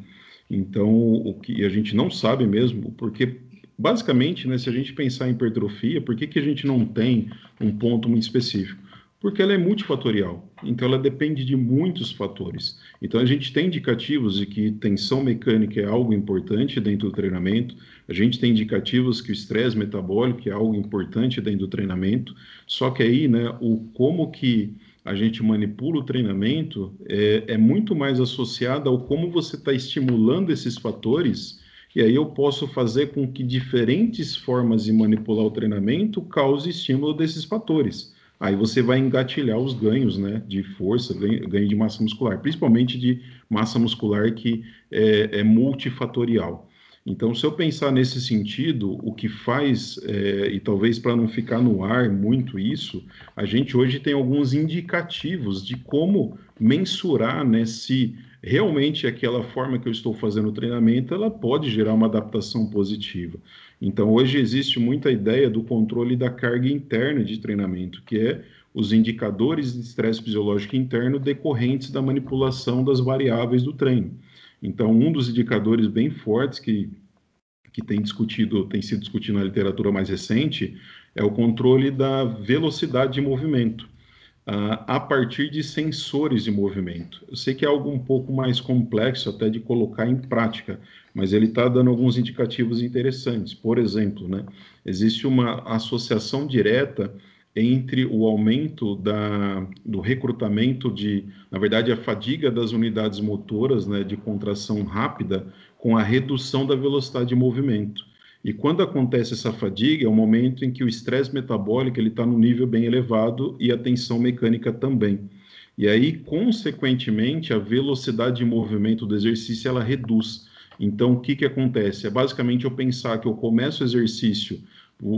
[0.50, 3.42] Então, o que a gente não sabe mesmo, porque
[3.78, 7.30] basicamente, né, se a gente pensar em hipertrofia, por que, que a gente não tem
[7.60, 8.86] um ponto muito específico?
[9.26, 12.80] porque ela é multifatorial, então ela depende de muitos fatores.
[13.02, 17.76] Então a gente tem indicativos de que tensão mecânica é algo importante dentro do treinamento,
[18.08, 22.36] a gente tem indicativos que o estresse metabólico é algo importante dentro do treinamento,
[22.68, 24.76] só que aí, né, o como que
[25.06, 30.52] a gente manipula o treinamento é, é muito mais associado ao como você está estimulando
[30.52, 31.62] esses fatores,
[31.96, 37.14] e aí eu posso fazer com que diferentes formas de manipular o treinamento cause estímulo
[37.14, 42.02] desses fatores aí você vai engatilhar os ganhos né, de força, ganho, ganho de massa
[42.04, 46.70] muscular, principalmente de massa muscular que é, é multifatorial.
[47.06, 51.62] Então, se eu pensar nesse sentido, o que faz, é, e talvez para não ficar
[51.62, 58.16] no ar muito isso, a gente hoje tem alguns indicativos de como mensurar né, se
[58.42, 63.38] realmente aquela forma que eu estou fazendo o treinamento ela pode gerar uma adaptação positiva.
[63.80, 68.42] Então, hoje existe muita ideia do controle da carga interna de treinamento, que é
[68.74, 74.12] os indicadores de estresse fisiológico interno decorrentes da manipulação das variáveis do treino.
[74.66, 76.90] Então, um dos indicadores bem fortes que,
[77.72, 80.76] que tem discutido, tem sido discutido na literatura mais recente,
[81.14, 83.84] é o controle da velocidade de movimento
[84.48, 87.24] uh, a partir de sensores de movimento.
[87.30, 90.80] Eu sei que é algo um pouco mais complexo até de colocar em prática,
[91.14, 93.54] mas ele está dando alguns indicativos interessantes.
[93.54, 94.46] Por exemplo, né,
[94.84, 97.14] existe uma associação direta
[97.56, 104.04] entre o aumento da, do recrutamento de, na verdade, a fadiga das unidades motoras né,
[104.04, 105.48] de contração rápida
[105.78, 108.04] com a redução da velocidade de movimento.
[108.44, 112.38] E quando acontece essa fadiga, é o momento em que o estresse metabólico está no
[112.38, 115.30] nível bem elevado e a tensão mecânica também.
[115.78, 120.48] E aí, consequentemente, a velocidade de movimento do exercício ela reduz.
[120.80, 122.06] Então, o que, que acontece?
[122.06, 124.62] É basicamente eu pensar que eu começo o exercício,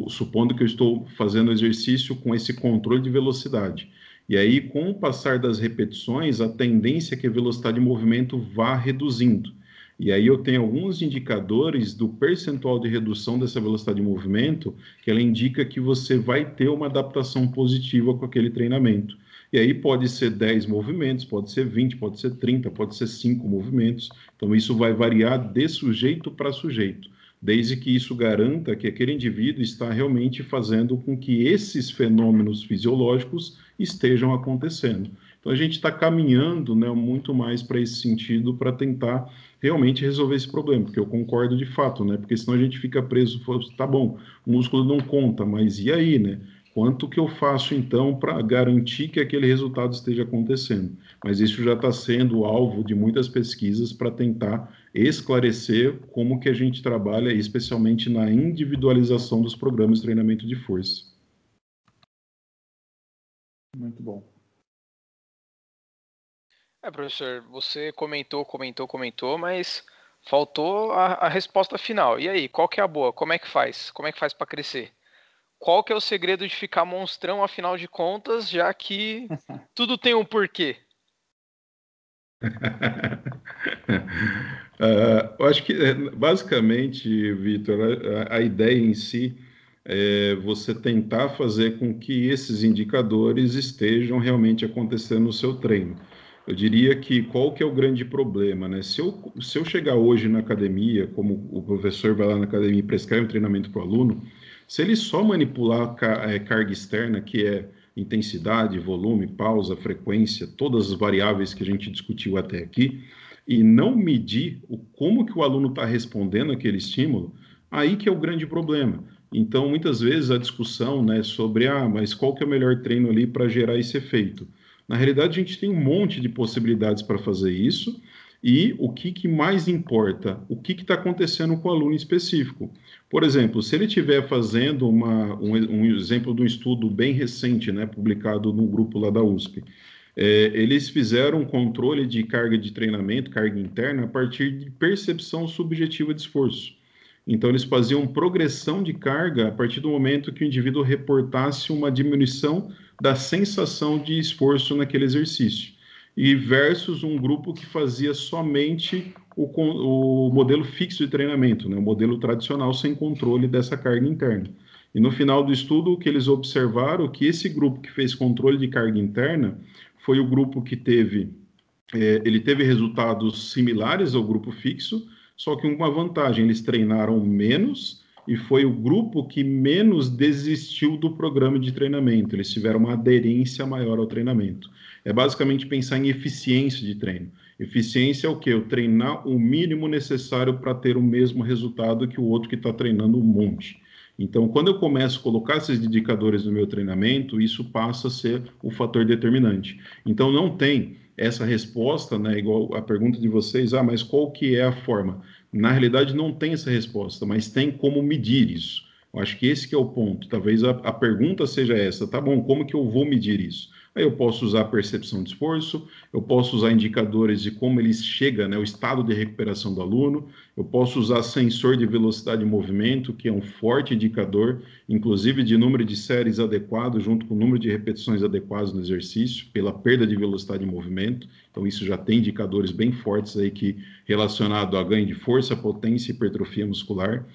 [0.10, 3.90] supondo que eu estou fazendo o exercício com esse controle de velocidade.
[4.28, 8.38] E aí, com o passar das repetições, a tendência é que a velocidade de movimento
[8.38, 9.54] vá reduzindo.
[10.00, 15.10] E aí eu tenho alguns indicadores do percentual de redução dessa velocidade de movimento que
[15.10, 19.18] ela indica que você vai ter uma adaptação positiva com aquele treinamento.
[19.52, 23.48] E aí pode ser 10 movimentos, pode ser 20, pode ser 30, pode ser 5
[23.48, 24.10] movimentos.
[24.36, 27.10] Então isso vai variar de sujeito para sujeito,
[27.42, 33.58] desde que isso garanta que aquele indivíduo está realmente fazendo com que esses fenômenos fisiológicos
[33.78, 35.10] estejam acontecendo.
[35.40, 39.32] Então a gente está caminhando né, muito mais para esse sentido para tentar
[39.62, 42.18] realmente resolver esse problema, porque eu concordo de fato, né?
[42.18, 43.42] Porque senão a gente fica preso,
[43.76, 46.40] tá bom, o músculo não conta, mas e aí, né?
[46.74, 50.96] Quanto que eu faço então para garantir que aquele resultado esteja acontecendo?
[51.24, 54.72] Mas isso já está sendo alvo de muitas pesquisas para tentar
[55.02, 61.06] esclarecer como que a gente trabalha, especialmente na individualização dos programas de treinamento de força.
[63.76, 64.28] Muito bom.
[66.82, 69.86] É, professor, você comentou, comentou, comentou, mas
[70.28, 72.20] faltou a, a resposta final.
[72.20, 73.14] E aí, qual que é a boa?
[73.14, 73.92] Como é que faz?
[73.92, 74.92] Como é que faz para crescer?
[75.60, 79.28] qual que é o segredo de ficar monstrão, afinal de contas, já que
[79.74, 80.78] tudo tem um porquê?
[84.80, 87.80] uh, eu acho que, é, basicamente, Vitor,
[88.30, 89.36] a, a, ideia em si
[89.86, 95.96] é você tentar fazer com que esses indicadores estejam realmente acontecendo no seu treino.
[96.46, 98.82] Eu diria que qual que é o grande problema, né?
[98.82, 102.80] Se eu, se eu chegar hoje na academia, como o professor vai lá na academia
[102.80, 104.24] e prescreve um treinamento para o aluno,
[104.68, 110.92] se ele só manipular a é, carga externa, que é intensidade, volume, pausa, frequência, todas
[110.92, 113.04] as variáveis que a gente discutiu até aqui,
[113.48, 117.34] e não medir o, como que o aluno está respondendo aquele estímulo,
[117.72, 119.04] aí que é o grande problema.
[119.32, 123.10] Então, muitas vezes a discussão né, sobre, ah, mas qual que é o melhor treino
[123.10, 124.48] ali para gerar esse efeito?
[124.88, 128.02] Na realidade, a gente tem um monte de possibilidades para fazer isso,
[128.44, 132.72] e o que, que mais importa, o que está acontecendo com o aluno específico.
[133.10, 137.72] Por exemplo, se ele estiver fazendo uma, um, um, exemplo de um estudo bem recente,
[137.72, 139.64] né, publicado no grupo lá da USP,
[140.20, 145.48] é, eles fizeram um controle de carga de treinamento, carga interna, a partir de percepção
[145.48, 146.76] subjetiva de esforço.
[147.28, 151.92] Então, eles faziam progressão de carga a partir do momento que o indivíduo reportasse uma
[151.92, 155.74] diminuição da sensação de esforço naquele exercício
[156.16, 161.82] e versus um grupo que fazia somente o, o modelo fixo de treinamento, né, o
[161.82, 164.50] modelo tradicional sem controle dessa carga interna.
[164.96, 168.16] E no final do estudo, o que eles observaram é que esse grupo que fez
[168.16, 169.60] controle de carga interna
[170.08, 171.34] foi o grupo que teve,
[171.94, 175.06] é, ele teve resultados similares ao grupo fixo,
[175.36, 181.12] só que uma vantagem, eles treinaram menos e foi o grupo que menos desistiu do
[181.18, 182.34] programa de treinamento.
[182.34, 184.70] Eles tiveram uma aderência maior ao treinamento
[185.08, 187.32] é basicamente pensar em eficiência de treino.
[187.58, 188.50] Eficiência é o que?
[188.50, 192.74] Eu treinar o mínimo necessário para ter o mesmo resultado que o outro que está
[192.74, 193.82] treinando um monte.
[194.18, 198.42] Então, quando eu começo a colocar esses indicadores no meu treinamento, isso passa a ser
[198.64, 199.80] o fator determinante.
[200.06, 204.56] Então, não tem essa resposta, né, igual a pergunta de vocês, ah, mas qual que
[204.56, 205.22] é a forma?
[205.52, 208.86] Na realidade, não tem essa resposta, mas tem como medir isso.
[209.14, 210.28] Eu acho que esse que é o ponto.
[210.28, 213.70] Talvez a, a pergunta seja essa, tá bom, como que eu vou medir isso?
[213.98, 218.48] Aí eu posso usar percepção de esforço, eu posso usar indicadores de como ele chega,
[218.48, 223.12] né, o estado de recuperação do aluno, eu posso usar sensor de velocidade de movimento,
[223.12, 227.58] que é um forte indicador, inclusive de número de séries adequado, junto com o número
[227.58, 231.28] de repetições adequadas no exercício, pela perda de velocidade de movimento.
[231.50, 236.12] Então, isso já tem indicadores bem fortes aí que relacionado a ganho de força, potência
[236.12, 237.26] e hipertrofia muscular.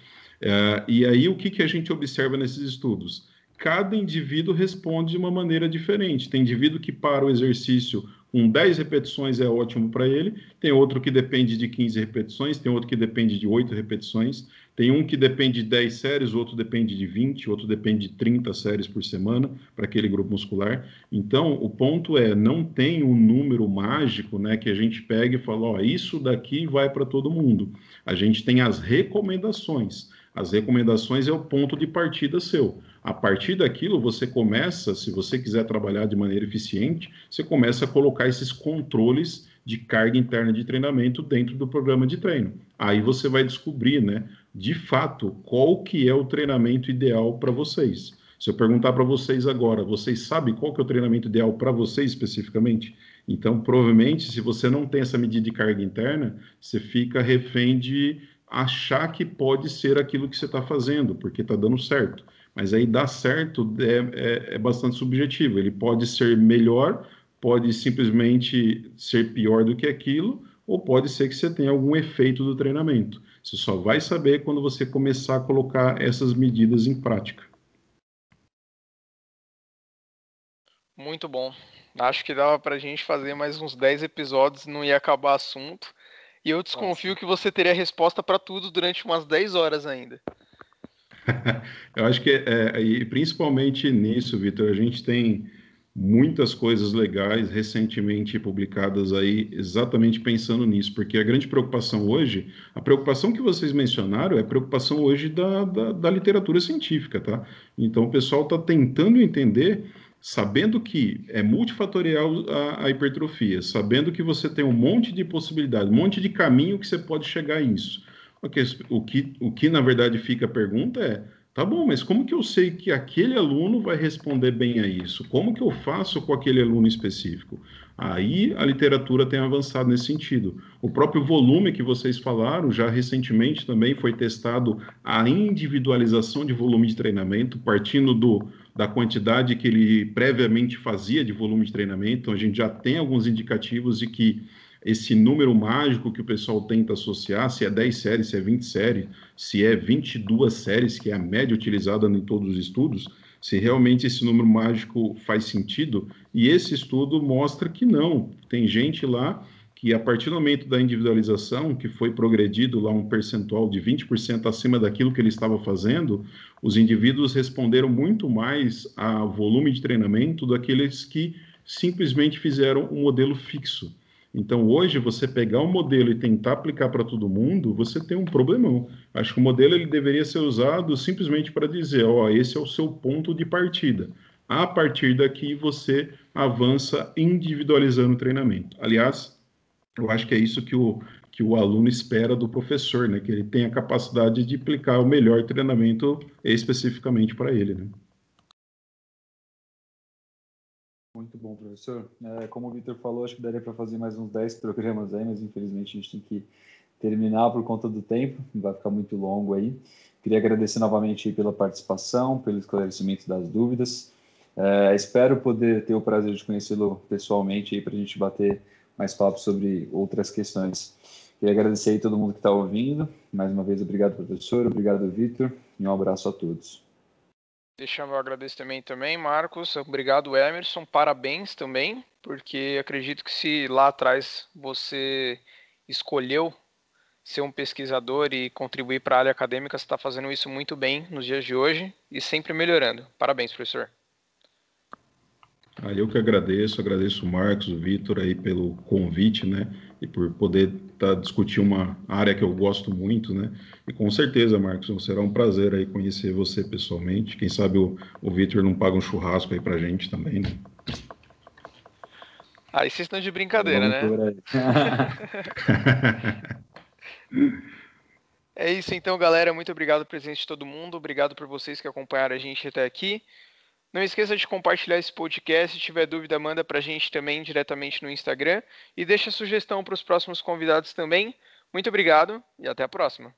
[0.41, 3.32] Uh, e aí, o que, que a gente observa nesses estudos?
[3.63, 6.29] Cada indivíduo responde de uma maneira diferente.
[6.29, 8.03] Tem indivíduo que para o exercício
[8.33, 12.73] com 10 repetições é ótimo para ele, tem outro que depende de 15 repetições, tem
[12.73, 16.97] outro que depende de 8 repetições, tem um que depende de 10 séries, outro depende
[16.97, 20.85] de 20, outro depende de 30 séries por semana para aquele grupo muscular.
[21.13, 25.39] Então, o ponto é, não tem um número mágico, né, que a gente pega e
[25.39, 27.71] fala, ó, isso daqui vai para todo mundo.
[28.05, 30.11] A gente tem as recomendações.
[30.35, 32.83] As recomendações é o ponto de partida seu.
[33.03, 37.89] A partir daquilo, você começa, se você quiser trabalhar de maneira eficiente, você começa a
[37.89, 42.55] colocar esses controles de carga interna de treinamento dentro do programa de treino.
[42.79, 44.25] Aí você vai descobrir, né,
[44.55, 48.17] de fato, qual que é o treinamento ideal para vocês.
[48.39, 51.71] Se eu perguntar para vocês agora, vocês sabem qual que é o treinamento ideal para
[51.71, 52.95] vocês especificamente?
[53.27, 58.21] Então, provavelmente, se você não tem essa medida de carga interna, você fica refém de
[58.51, 62.25] achar que pode ser aquilo que você está fazendo, porque está dando certo.
[62.55, 65.59] Mas aí dar certo é, é, é bastante subjetivo.
[65.59, 67.09] Ele pode ser melhor,
[67.41, 72.45] pode simplesmente ser pior do que aquilo, ou pode ser que você tenha algum efeito
[72.45, 73.23] do treinamento.
[73.43, 77.45] Você só vai saber quando você começar a colocar essas medidas em prática.
[80.97, 81.53] Muito bom.
[81.99, 85.93] Acho que dava para a gente fazer mais uns 10 episódios, não ia acabar assunto.
[86.45, 87.21] E eu desconfio Nossa.
[87.21, 90.21] que você teria resposta para tudo durante umas 10 horas ainda.
[91.97, 95.47] Eu acho que, é, e principalmente nisso, Vitor, a gente tem
[95.95, 102.81] muitas coisas legais recentemente publicadas aí, exatamente pensando nisso, porque a grande preocupação hoje, a
[102.81, 107.47] preocupação que vocês mencionaram é a preocupação hoje da, da, da literatura científica, tá?
[107.77, 109.85] Então o pessoal está tentando entender,
[110.19, 115.91] sabendo que é multifatorial a, a, hipertrofia, sabendo que você tem um monte de possibilidade,
[115.91, 118.03] um monte de caminho que você pode chegar a isso.
[118.43, 121.25] O que, o que, o que na verdade fica a pergunta é
[121.55, 125.23] Tá bom, mas como que eu sei que aquele aluno vai responder bem a isso?
[125.29, 127.61] Como que eu faço com aquele aluno específico?
[127.97, 130.63] Aí a literatura tem avançado nesse sentido.
[130.81, 136.87] O próprio volume que vocês falaram, já recentemente também foi testado a individualização de volume
[136.87, 142.23] de treinamento, partindo do, da quantidade que ele previamente fazia de volume de treinamento.
[142.23, 144.43] Então, a gente já tem alguns indicativos de que
[144.85, 148.65] esse número mágico que o pessoal tenta associar, se é 10 séries, se é 20
[148.65, 153.09] séries, se é 22 séries, que é a média utilizada em todos os estudos,
[153.41, 156.09] se realmente esse número mágico faz sentido.
[156.33, 158.31] E esse estudo mostra que não.
[158.49, 163.09] Tem gente lá que, a partir do momento da individualização, que foi progredido lá um
[163.09, 166.25] percentual de 20% acima daquilo que ele estava fazendo,
[166.63, 173.35] os indivíduos responderam muito mais a volume de treinamento daqueles que simplesmente fizeram um modelo
[173.35, 173.93] fixo.
[174.35, 178.25] Então, hoje, você pegar um modelo e tentar aplicar para todo mundo, você tem um
[178.25, 178.89] problemão.
[179.13, 182.67] Acho que o modelo ele deveria ser usado simplesmente para dizer, ó, esse é o
[182.67, 184.09] seu ponto de partida.
[184.49, 188.77] A partir daqui, você avança individualizando o treinamento.
[188.81, 189.39] Aliás,
[189.99, 193.21] eu acho que é isso que o, que o aluno espera do professor, né?
[193.21, 197.87] Que ele tenha a capacidade de aplicar o melhor treinamento especificamente para ele, né?
[201.15, 202.09] Muito bom, professor.
[202.41, 205.23] É, como o Vitor falou, acho que daria para fazer mais uns 10 programas aí,
[205.23, 206.47] mas infelizmente a gente tem que
[206.99, 209.77] terminar por conta do tempo, vai ficar muito longo aí.
[210.23, 214.11] Queria agradecer novamente pela participação, pelo esclarecimento das dúvidas.
[214.57, 218.63] É, espero poder ter o prazer de conhecê-lo pessoalmente para a gente bater
[218.97, 220.97] mais papo sobre outras questões.
[221.39, 223.07] Queria agradecer aí todo mundo que está ouvindo.
[223.31, 226.83] Mais uma vez, obrigado, professor, obrigado, Vitor, e um abraço a todos.
[227.77, 229.77] Deixar meu agradecimento também, Marcos.
[229.77, 230.85] Obrigado, Emerson.
[230.85, 235.41] Parabéns também, porque acredito que se lá atrás você
[235.89, 236.55] escolheu
[237.25, 241.07] ser um pesquisador e contribuir para a área acadêmica, você está fazendo isso muito bem
[241.11, 243.07] nos dias de hoje e sempre melhorando.
[243.19, 243.89] Parabéns, professor.
[245.81, 249.67] Ah, eu que agradeço, agradeço o Marcos, o Vitor aí pelo convite, né?
[250.01, 253.51] E por poder tá, discutir uma área que eu gosto muito, né?
[253.89, 257.37] E com certeza, Marcos, será um prazer aí conhecer você pessoalmente.
[257.37, 260.57] Quem sabe o, o Vitor não paga um churrasco aí pra gente também, né?
[262.73, 264.01] Aí vocês estão de brincadeira, né?
[268.55, 269.53] é isso então, galera.
[269.53, 270.97] Muito obrigado pelo presente de todo mundo.
[270.97, 273.21] Obrigado por vocês que acompanharam a gente até aqui.
[273.93, 275.77] Não esqueça de compartilhar esse podcast.
[275.77, 278.63] Se tiver dúvida, manda para a gente também diretamente no Instagram.
[278.97, 281.35] E deixa sugestão para os próximos convidados também.
[281.73, 283.35] Muito obrigado e até a próxima.